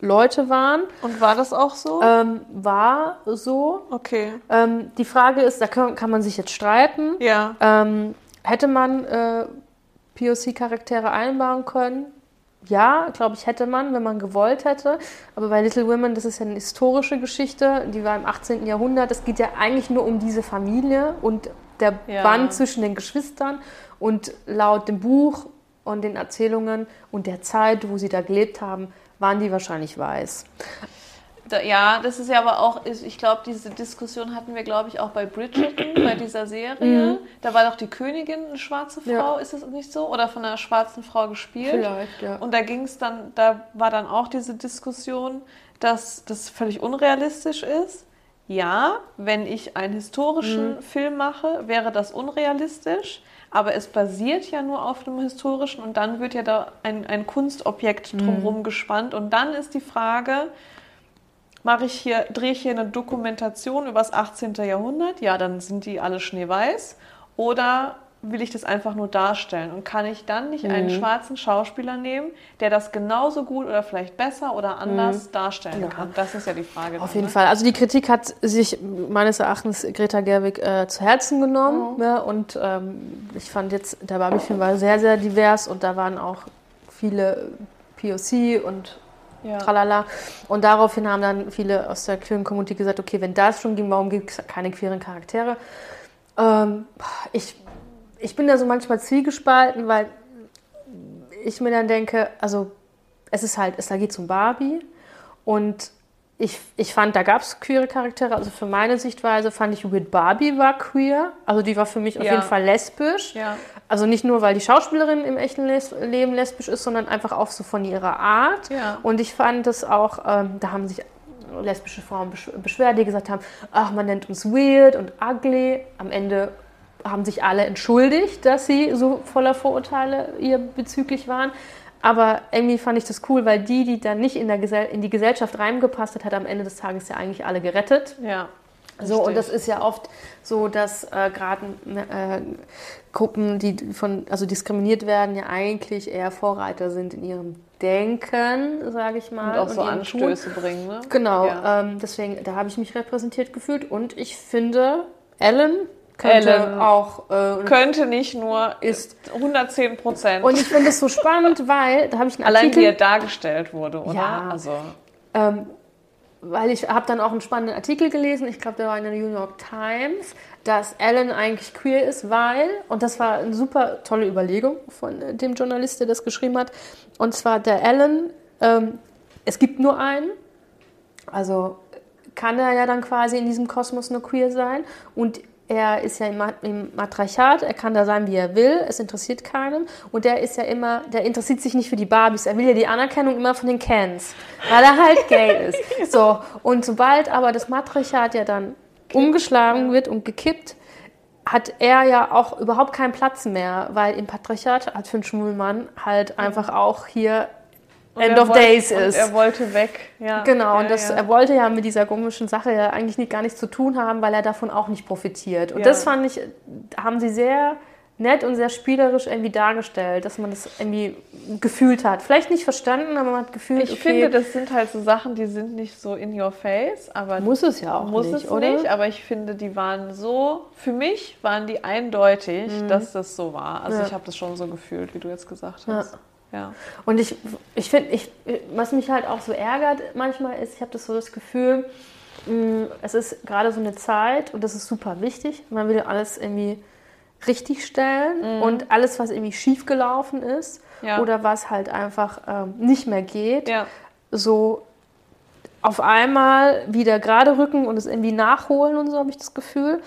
[0.01, 0.81] Leute waren.
[1.01, 2.01] Und war das auch so?
[2.01, 3.83] Ähm, war so.
[3.91, 4.33] okay.
[4.49, 7.15] Ähm, die Frage ist, da kann, kann man sich jetzt streiten.
[7.19, 7.55] Ja.
[7.59, 9.45] Ähm, hätte man äh,
[10.15, 12.07] POC-Charaktere einbauen können?
[12.67, 14.99] Ja, glaube ich, hätte man, wenn man gewollt hätte.
[15.35, 18.67] Aber bei Little Women, das ist ja eine historische Geschichte, die war im 18.
[18.67, 19.09] Jahrhundert.
[19.09, 21.49] Es geht ja eigentlich nur um diese Familie und
[21.79, 22.21] der Ja.
[22.21, 23.59] Band zwischen den Geschwistern.
[23.99, 25.47] Und laut dem Buch
[25.83, 30.45] und den Erzählungen und der Zeit, wo sie da gelebt haben, waren die wahrscheinlich weiß.
[31.47, 34.99] Da, ja, das ist ja aber auch, ich glaube, diese Diskussion hatten wir, glaube ich,
[34.99, 37.19] auch bei Bridgerton, bei dieser Serie.
[37.41, 39.21] Da war doch die Königin eine schwarze Ja.
[39.21, 40.07] Frau, ist das nicht so?
[40.07, 41.71] Oder von einer schwarzen Frau gespielt?
[41.71, 42.37] Vielleicht, ja.
[42.37, 45.41] Und da ging es dann, da war dann auch diese Diskussion,
[45.79, 48.05] dass das völlig unrealistisch ist.
[48.47, 53.21] Ja, wenn ich einen historischen Film mache, wäre das unrealistisch.
[53.51, 57.27] Aber es basiert ja nur auf einem historischen und dann wird ja da ein, ein
[57.27, 59.13] Kunstobjekt drumherum gespannt.
[59.13, 60.47] Und dann ist die Frage,
[61.61, 64.53] mache ich hier, drehe ich hier eine Dokumentation über das 18.
[64.53, 65.19] Jahrhundert?
[65.19, 66.97] Ja, dann sind die alle schneeweiß.
[67.35, 69.71] Oder will ich das einfach nur darstellen?
[69.71, 74.15] Und kann ich dann nicht einen schwarzen Schauspieler nehmen, der das genauso gut oder vielleicht
[74.15, 75.87] besser oder anders darstellen Ja.
[75.87, 76.11] kann?
[76.15, 77.01] Das ist ja die Frage.
[77.01, 77.31] Auf dann, jeden ne?
[77.31, 77.47] Fall.
[77.47, 81.97] Also die Kritik hat sich meines Erachtens Greta Gerwig äh, zu Herzen genommen.
[81.97, 82.23] Ne?
[82.23, 86.43] Und ähm, ich fand jetzt, der Barbie-Film war sehr, sehr divers und da waren auch
[86.89, 87.53] viele
[87.97, 88.97] POC und
[89.43, 89.57] Ja.
[89.57, 90.05] tralala.
[90.47, 93.89] Und daraufhin haben dann viele aus der queeren Community gesagt, okay, wenn das schon ging,
[93.89, 95.57] warum gibt es keine queeren Charaktere?
[96.37, 96.85] Ähm,
[97.33, 97.55] ich,
[98.21, 100.07] ich bin da so manchmal zwiegespalten, weil
[101.43, 102.71] ich mir dann denke, also
[103.31, 104.85] es ist halt, es da geht um Barbie
[105.45, 105.91] und
[106.37, 108.35] ich, ich fand, da gab es queere Charaktere.
[108.35, 111.33] Also für meine Sichtweise fand ich, With Barbie war queer.
[111.45, 112.31] Also die war für mich auf Ja.
[112.31, 113.35] jeden Fall lesbisch.
[113.35, 113.57] Ja.
[113.87, 117.51] Also nicht nur, weil die Schauspielerin im echten Les Leben lesbisch ist, sondern einfach auch
[117.51, 118.71] so von ihrer Art.
[118.71, 118.97] Ja.
[119.03, 121.03] Und ich fand es auch, ähm, da haben sich
[121.61, 125.85] lesbische Frauen besch beschwert, die gesagt haben, ach, man nennt uns weird und ugly.
[125.99, 126.49] Am Ende
[127.03, 131.51] haben sich alle entschuldigt, dass sie so voller Vorurteile ihr bezüglich waren.
[132.01, 135.01] Aber irgendwie fand ich das cool, weil die, die dann nicht in, der Gesell in
[135.01, 138.15] die Gesellschaft reingepasst hat, hat am Ende des Tages ja eigentlich alle gerettet.
[138.23, 138.49] Ja.
[139.03, 140.09] So, und das ist ja oft
[140.43, 142.41] so, dass äh, gerade äh,
[143.13, 149.17] Gruppen, die von, also diskriminiert werden, ja eigentlich eher Vorreiter sind in ihrem Denken, sage
[149.17, 149.53] ich mal.
[149.53, 150.61] Und auch so ihrem Anstöße Tun.
[150.61, 151.01] bringen, ne?
[151.09, 151.81] Genau, Ja.
[151.81, 155.05] ähm, deswegen, da habe ich mich repräsentiert gefühlt und ich finde,
[155.39, 155.87] Ellen
[156.17, 159.15] könnte Ellen auch äh, Könnte nicht nur, Ist.
[159.33, 160.43] 110 Prozent.
[160.43, 162.93] und ich finde es so spannend, weil da habe ich einen Allein wie Artikel, er
[162.93, 164.13] dargestellt wurde, oder?
[164.13, 164.49] Ja.
[164.51, 164.73] Also,
[165.33, 165.67] ähm,
[166.41, 169.13] weil ich habe dann auch einen spannenden Artikel gelesen, ich glaube, der war in der
[169.13, 174.27] New York Times, dass Ellen eigentlich queer ist, weil, und das war eine super tolle
[174.27, 176.71] Überlegung von äh, dem Journalist, der das geschrieben hat,
[177.17, 178.99] und zwar der Ellen, ähm,
[179.45, 180.29] es gibt nur einen,
[181.31, 181.77] also
[182.35, 184.83] kann er ja dann quasi in diesem Kosmos nur queer sein
[185.15, 185.41] und
[185.71, 189.45] er ist ja im, im Matriarchat, er kann da sein, wie er will, es interessiert
[189.45, 192.67] keinem und der ist ja immer, der interessiert sich nicht für die Barbies, er will
[192.67, 194.35] ja die Anerkennung immer von den Kens,
[194.69, 195.79] weil er halt gay ist.
[196.11, 198.75] So, und sobald aber das Matriarchat ja dann
[199.13, 200.75] umgeschlagen wird und gekippt,
[201.45, 205.55] hat er ja auch überhaupt keinen Platz mehr, weil im Patriarchat hat für einen schwulen
[205.55, 207.47] Mann halt einfach auch hier
[208.13, 209.15] und End of wollte- Days ist.
[209.17, 210.43] Er wollte weg, ja.
[210.43, 211.15] Genau, ja, und das, ja.
[211.15, 214.21] er wollte ja mit dieser komischen Sache ja eigentlich nicht, gar nichts zu tun haben,
[214.21, 215.71] weil er davon auch nicht profitiert.
[215.71, 216.39] Und das fand ich,
[217.01, 217.77] haben sie sehr
[218.17, 221.15] nett und sehr spielerisch irgendwie dargestellt, dass man das irgendwie
[221.59, 222.21] gefühlt hat.
[222.21, 225.33] Vielleicht nicht verstanden, aber man hat gefühlt, Ich okay, finde, das sind halt so Sachen,
[225.33, 228.51] die sind nicht so in your face, aber muss es ja auch muss nicht, es
[228.51, 228.73] oder?
[228.73, 233.53] nicht, aber ich finde, die waren so, für mich waren die eindeutig, dass das so
[233.53, 233.83] war.
[233.85, 234.05] Also Mhm.
[234.05, 236.17] Ich habe das schon so gefühlt, wie du jetzt gesagt hast.
[236.51, 236.73] Ja.
[237.05, 237.35] Und ich,
[237.75, 238.31] ich finde, ich,
[238.75, 241.85] was mich halt auch so ärgert manchmal ist, ich habe das so das Gefühl,
[242.45, 245.63] mh, es ist gerade so eine Zeit und das ist super wichtig.
[245.69, 246.77] Man will alles irgendwie
[247.47, 251.07] richtig stellen und alles, was irgendwie schief gelaufen ist Mhm.
[251.07, 251.19] Ja.
[251.19, 253.87] oder was halt einfach ähm, nicht mehr geht, Ja.
[254.29, 254.83] so
[255.81, 260.03] auf einmal wieder gerade rücken und es irgendwie nachholen und so habe ich das Gefühl.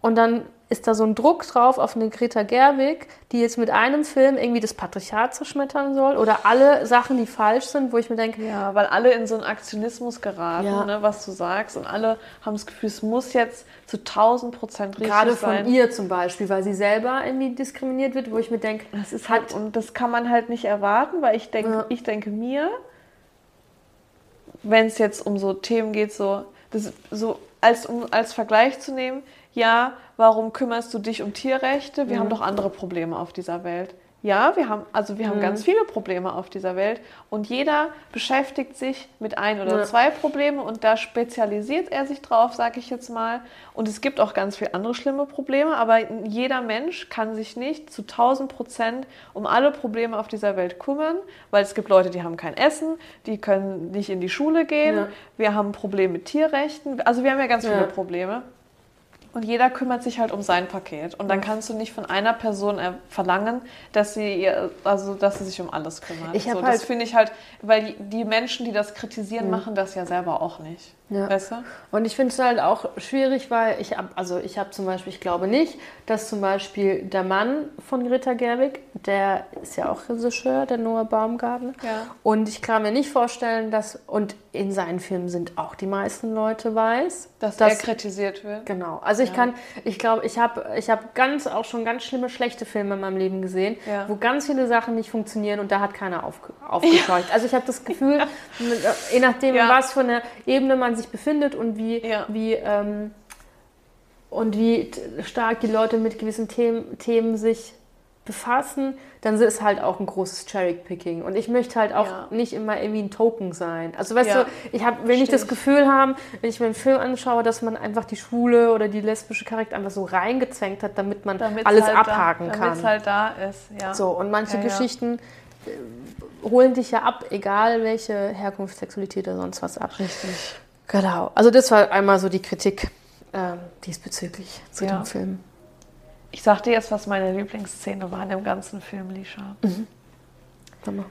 [0.00, 0.42] Und dann
[0.72, 4.36] ist da so ein Druck drauf auf eine Greta Gerwig, die jetzt mit einem Film
[4.38, 8.40] irgendwie das Patriarchat zerschmettern soll oder alle Sachen, die falsch sind, wo ich mir denke,
[8.46, 10.84] Ja, weil alle in so einen Aktionismus geraten, Ja.
[10.84, 11.76] ne, was du sagst.
[11.76, 15.66] Und alle haben das Gefühl, es muss jetzt zu 1000 Prozent richtig gerade von sein.
[15.68, 19.28] ihr zum Beispiel, weil sie selber irgendwie diskriminiert wird, wo ich mir denke, Das ist
[19.28, 21.84] halt, und das kann man halt nicht erwarten, weil ich denke, Ja.
[21.88, 22.70] ich denke mir,
[24.62, 28.92] wenn es jetzt um so Themen geht, so, das, so als, um als Vergleich zu
[28.92, 32.08] nehmen, ja, warum kümmerst du dich um Tierrechte?
[32.10, 33.94] Wir haben doch andere Probleme auf dieser Welt.
[34.22, 37.00] Ja, wir haben, also wir haben ganz viele Probleme auf dieser Welt
[37.30, 39.82] und jeder beschäftigt sich mit ein oder Ja.
[39.84, 43.40] zwei Problemen und da spezialisiert er sich drauf, sage ich jetzt mal.
[43.72, 47.90] Und es gibt auch ganz viele andere schlimme Probleme, aber jeder Mensch kann sich nicht
[47.90, 51.16] zu 1000 Prozent um alle Probleme auf dieser Welt kümmern,
[51.50, 54.96] weil es gibt Leute, die haben kein Essen, die können nicht in die Schule gehen,
[54.96, 55.08] Ja.
[55.38, 57.70] wir haben ein Problem mit Tierrechten, also wir haben ja ganz Ja.
[57.72, 58.42] viele Probleme.
[59.32, 61.14] Und jeder kümmert sich halt um sein Paket.
[61.14, 63.62] Und dann kannst du nicht von einer Person äh, verlangen,
[63.92, 66.34] dass sie, ihr- also, dass sie sich um alles kümmert.
[66.34, 67.30] Ich so, halt- das finde ich halt,
[67.62, 70.94] weil die- die Menschen, die das kritisieren, machen das ja selber auch nicht.
[71.10, 71.28] Ja.
[71.28, 71.56] Weißt du?
[71.90, 75.12] Und ich finde es halt auch schwierig, weil ich habe, also ich habe zum Beispiel,
[75.12, 80.08] ich glaube nicht, dass zum Beispiel der Mann von Greta Gerwig, der ist ja auch
[80.08, 81.72] Regisseur, der Noah Baumgartner.
[81.82, 82.06] Ja.
[82.22, 86.34] Und ich kann mir nicht vorstellen, dass, und in seinen Filmen sind auch die meisten
[86.34, 88.66] Leute weiß, Dass er kritisiert wird.
[88.66, 89.00] Genau.
[89.04, 89.54] Also ich kann,
[89.84, 93.16] ich glaube, ich habe ich hab ganz, auch schon ganz schlimme, schlechte Filme in meinem
[93.16, 94.08] Leben gesehen, Ja.
[94.08, 97.28] wo ganz viele Sachen nicht funktionieren und da hat keiner auf, aufgescheucht.
[97.32, 98.20] Also ich habe das Gefühl,
[99.12, 99.68] je nachdem, Ja.
[99.68, 102.24] was für einer Ebene man sich befindet und wie, Ja.
[102.28, 103.10] wie, ähm,
[104.30, 104.90] und wie
[105.24, 107.74] stark die Leute mit gewissen Themen, Themen sich
[108.26, 111.22] befassen, dann ist es halt auch ein großes Cherry-Picking.
[111.22, 112.28] Und ich möchte halt auch Ja.
[112.30, 113.92] nicht immer irgendwie ein Token sein.
[113.98, 114.44] Also weißt Ja.
[114.44, 115.48] du, ich hab, will nicht das.
[115.48, 119.00] Gefühl haben, wenn ich mir einen Film anschaue, dass man einfach die schwule oder die
[119.00, 122.60] lesbische Charakter einfach so reingezwängt hat, damit man Damit's alles halt abhaken da, kann.
[122.62, 123.94] Damit es halt da ist, ja.
[123.94, 124.68] so, und manche Ja, ja.
[124.68, 125.18] Geschichten
[125.66, 129.98] äh, holen dich ja ab, egal welche Herkunft, Sexualität oder sonst was ab.
[129.98, 130.54] Richtig.
[130.90, 131.30] Genau.
[131.36, 132.90] Also das war einmal so die Kritik
[133.32, 134.98] ähm, diesbezüglich zu Ja.
[134.98, 135.38] dem Film.
[136.32, 139.56] Ich sag dir jetzt, was meine Lieblingsszene war in dem ganzen Film, Lisha.
[140.84, 141.04] Sag mal.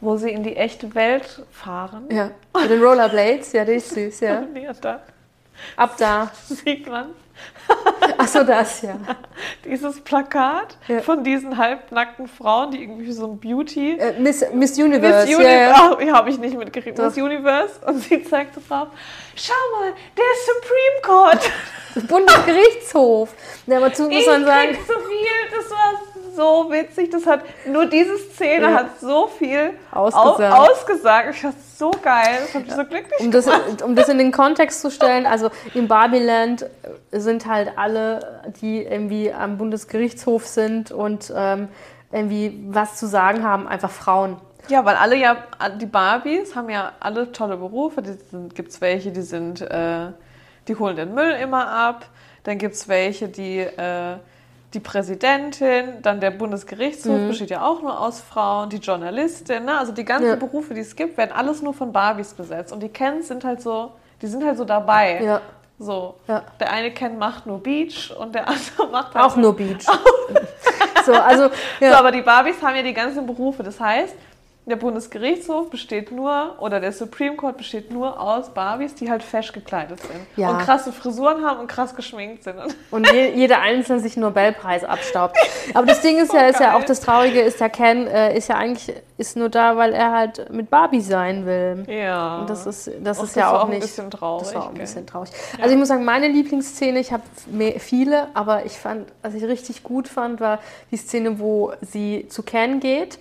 [0.00, 2.04] Wo sie in die echte Welt fahren.
[2.10, 4.42] Ja, mit den Rollerblades, ja, die ist süß, ja.
[5.76, 6.30] Ab da.
[6.46, 7.10] sieht man
[8.18, 8.96] Ach so, das, ja.
[9.64, 11.00] dieses Plakat Ja.
[11.00, 13.98] von diesen halbnackten Frauen, die irgendwie so ein Beauty...
[13.98, 15.26] Äh, Miss, Miss Universe.
[15.28, 15.86] Miss ja, ja.
[15.86, 16.98] Universe, ja, habe ich nicht mitgekriegt.
[16.98, 17.04] Doch.
[17.06, 18.88] Miss Universe und sie zeigte drauf,
[19.34, 21.50] schau mal, der Supreme Court.
[22.08, 23.34] Bundesgerichtshof.
[23.66, 27.10] Ja, aber dazu muss man sagen, krieg so viel, das war so witzig.
[27.10, 28.74] Das hat nur diese Szene Ja.
[28.74, 30.40] hat so viel Ausgesagt.
[30.54, 31.30] au- ausgesagt.
[31.34, 33.48] Ich fand so geil, das hat mich so glücklich um das,
[33.84, 36.66] um das in den Kontext zu stellen, also in Barbieland
[37.12, 41.68] sind halt alle, die irgendwie am Bundesgerichtshof sind und ähm,
[42.12, 44.36] irgendwie was zu sagen haben, einfach Frauen.
[44.68, 45.36] Ja, weil alle ja,
[45.80, 48.02] die Barbies haben ja alle tolle Berufe.
[48.54, 50.06] Gibt es welche, die sind, äh,
[50.66, 52.06] die holen den Müll immer ab.
[52.44, 54.16] Dann gibt es welche, die, äh,
[54.76, 59.78] die Präsidentin, dann der Bundesgerichtshof besteht ja auch nur aus Frauen, die Journalistin, ne?
[59.78, 60.36] Also die ganzen Ja.
[60.36, 62.74] Berufe, die es gibt, werden alles nur von Barbies besetzt.
[62.74, 65.22] Und die Kens sind halt so, die sind halt so dabei.
[65.22, 65.40] Ja.
[65.78, 66.16] So.
[66.28, 66.42] Ja.
[66.60, 69.86] Der eine Ken macht nur Beach und der andere macht halt Auch nur Beach.
[71.06, 71.48] so, also,
[71.80, 71.98] So, ja.
[71.98, 73.62] aber die Barbies haben ja die ganzen Berufe.
[73.62, 74.14] Das heißt,
[74.66, 79.52] der Bundesgerichtshof besteht nur, oder der Supreme Court besteht nur aus Barbies, die halt fesch
[79.52, 80.26] gekleidet sind.
[80.36, 80.50] Ja.
[80.50, 82.56] Und krasse Frisuren haben und krass geschminkt sind.
[82.90, 85.36] Und je, jeder Einzelne sich einen Nobelpreis abstaubt.
[85.74, 88.48] Aber das Ding ist ja, ist ja auch das Traurige, ist ja Ken, äh, ist
[88.48, 91.84] ja eigentlich ist nur da, weil er halt mit Barbie sein will.
[91.88, 92.40] Ja.
[92.40, 93.82] Und das ist, das Och, ist das ja auch auch ein nicht.
[93.82, 95.30] bisschen traurig, Das war auch ein bisschen traurig.
[95.60, 97.22] Also ich muss sagen, meine Lieblingsszene, ich habe
[97.78, 100.58] viele, aber ich fand, was ich richtig gut fand, war
[100.90, 103.18] die Szene, wo sie zu Ken geht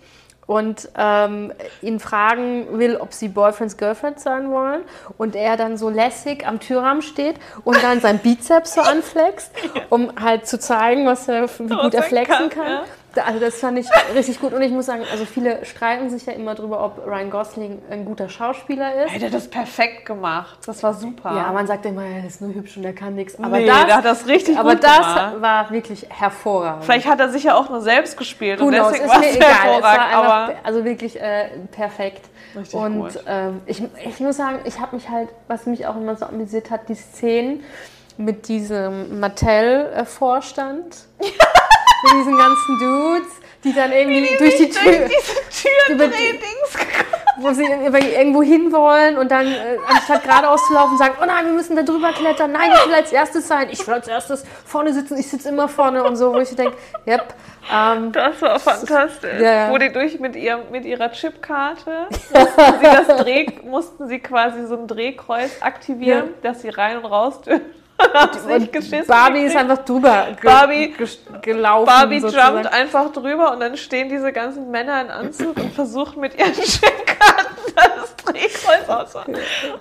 [0.47, 4.81] und ähm, ihn fragen will, ob sie Boyfriends, Girlfriends sein wollen.
[5.17, 9.51] Und er dann so lässig am Türrahmen steht und dann sein Bizeps so anflext,
[9.89, 12.67] um halt zu zeigen, was er, wie Was gut er er flexen kann, kann.
[12.67, 12.83] ja.
[13.24, 14.53] Also das fand ich richtig gut.
[14.53, 18.05] Und ich muss sagen, also viele streiten sich ja immer drüber, ob Ryan Gosling ein
[18.05, 19.13] guter Schauspieler ist.
[19.13, 20.57] Ey, der hat das perfekt gemacht.
[20.66, 21.36] Das war super.
[21.36, 23.38] Ja, man sagt immer, er ist nur hübsch und er kann nichts.
[23.38, 25.41] Aber nee, das, der hat das richtig aber gut das gemacht.
[25.41, 26.84] war wirklich hervorragend.
[26.86, 29.24] Vielleicht hat er sich ja auch nur selbst gespielt Who und knows, deswegen ist war
[29.24, 29.49] es egal.
[29.49, 30.16] Es war hervorragend.
[30.16, 32.30] einfach, Aber also wirklich äh, perfekt.
[32.55, 33.20] Richtig und gut.
[33.28, 36.72] ähm, ich, ich muss sagen, ich habe mich halt, was mich auch immer so amüsiert
[36.72, 37.63] hat, die Szenen
[38.18, 40.97] mit diesem Mattel-Vorstand.
[42.06, 43.34] mit diesen ganzen Dudes,
[43.64, 44.91] die dann irgendwie durch die Tür.
[44.91, 45.12] durch
[45.89, 46.39] Über die-
[47.38, 51.51] wo sie irgendwo hinwollen und dann äh, anstatt geradeaus zu laufen sagen, oh nein, wir
[51.51, 54.93] müssen da drüber klettern, nein, ich will als erstes sein, ich will als erstes vorne
[54.93, 57.34] sitzen, ich sitze immer vorne und so, wo ich denke, yep,
[57.74, 59.41] ähm, Das war fantastisch.
[59.41, 59.70] Ja, ja.
[59.72, 64.66] Wo die durch mit, ihr, mit ihrer Chipkarte mussten sie, das Dreh, mussten sie quasi
[64.66, 67.66] so ein Drehkreuz aktivieren, dass sie rein und raus dürfen.
[67.97, 69.07] Und geschissen.
[69.07, 70.93] Barbie ist einfach drüber ge Barbie-
[71.41, 71.85] gelaufen.
[71.85, 72.55] Barbie sozusagen.
[72.57, 76.51] jumpt einfach drüber und dann stehen diese ganzen Männer in Anzug und versuchen mit ihren
[76.53, 79.37] Chipkarten das Drehkreuz auszumachen.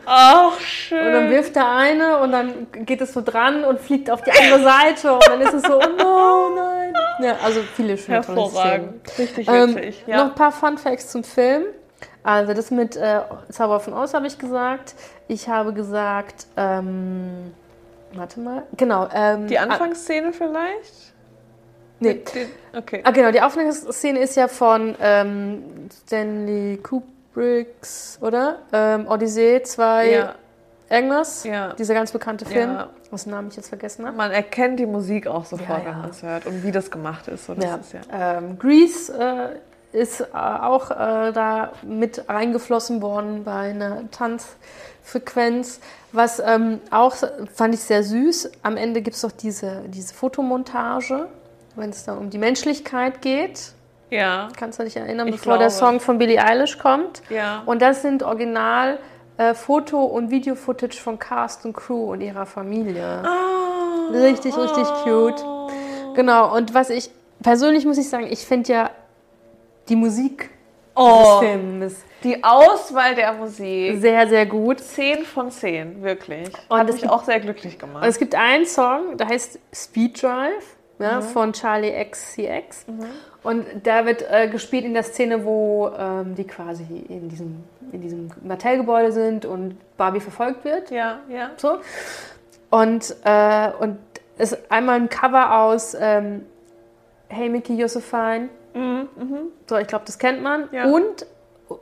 [0.06, 1.06] Ach, schön.
[1.06, 4.30] Und dann wirft der eine und dann geht es so dran und fliegt auf die
[4.30, 6.94] andere Seite und dann ist es so, oh no, nein.
[7.20, 8.16] Ja, also viele schöne.
[8.18, 9.18] Hervorragend.
[9.18, 10.02] Richtig Ähm, witzig.
[10.06, 10.22] Noch ja.
[10.24, 11.64] ein paar Fun Facts zum Film.
[12.22, 14.94] Also das mit äh, Zauber von Oz habe ich gesagt.
[15.28, 17.52] Ich habe gesagt, ähm,
[18.16, 19.08] warte mal, genau.
[19.14, 21.12] Ähm, Die Anfangsszene vielleicht?
[22.00, 22.22] Nee.
[22.76, 23.00] Okay.
[23.04, 25.62] Ah, genau, die Aufnahmeszene ist ja von ähm,
[26.06, 28.58] Stanley Kubricks, oder?
[28.72, 30.34] Ähm, Odyssee 2, Ja,
[30.90, 31.44] irgendwas.
[31.44, 31.72] ja.
[31.74, 32.88] Dieser ganz bekannte Film, Ja.
[33.10, 34.16] was Namen ich jetzt vergessen habe.
[34.16, 37.28] Man erkennt die Musik auch sofort, Ja, wenn man es hört und wie das gemacht
[37.28, 37.46] ist.
[37.46, 37.76] So, das Ja.
[37.76, 38.00] ist ja.
[38.38, 39.54] Ähm, Grease
[39.92, 44.10] äh, ist äh, auch äh, da mit reingeflossen worden bei einer
[45.04, 45.80] Tanzfrequenz.
[46.12, 47.14] Was ähm, auch
[47.54, 48.50] fand ich sehr süß.
[48.62, 51.26] Am Ende gibt es doch diese, diese Fotomontage,
[51.76, 53.72] wenn es da um die Menschlichkeit geht.
[54.10, 55.72] Ja, Kannst du dich erinnern, Ich bevor der glaube.
[55.86, 57.22] Song von Billie Eilish kommt?
[57.30, 57.62] ja.
[57.66, 58.98] Und das sind original
[59.38, 63.22] äh, Foto- und Video-Footage von Cast und Crew und ihrer Familie.
[63.24, 64.10] Ah.
[64.12, 65.42] Richtig, richtig cute.
[66.14, 67.10] Genau, und was ich
[67.42, 68.90] persönlich muss ich sagen, ich finde ja
[69.88, 70.50] die Musik
[70.96, 74.00] Oh, des Films die Auswahl der Musik.
[74.00, 74.80] sehr, sehr gut.
[74.80, 76.48] 10 von 10, wirklich.
[76.68, 78.04] Und Hat es mich auch sehr glücklich Und gemacht.
[78.06, 81.22] es gibt einen Song, der heißt Speed Drive ja, Mhm.
[81.22, 82.86] von Charlie XCX.
[83.42, 88.00] Und da wird äh, gespielt in der Szene, wo ähm, die quasi in diesem, in
[88.00, 90.90] diesem Mattel-Gebäude sind und Barbie verfolgt wird.
[90.90, 91.50] Ja, ja.
[91.58, 91.78] So.
[92.70, 93.98] Und, äh, und
[94.38, 96.46] es ist einmal ein Cover aus ähm,
[97.28, 98.48] Hey Mickey, you're so fine.
[98.74, 99.08] Mhm.
[99.68, 100.68] So, ich glaube, das kennt man.
[100.72, 100.86] Ja.
[100.86, 101.26] Und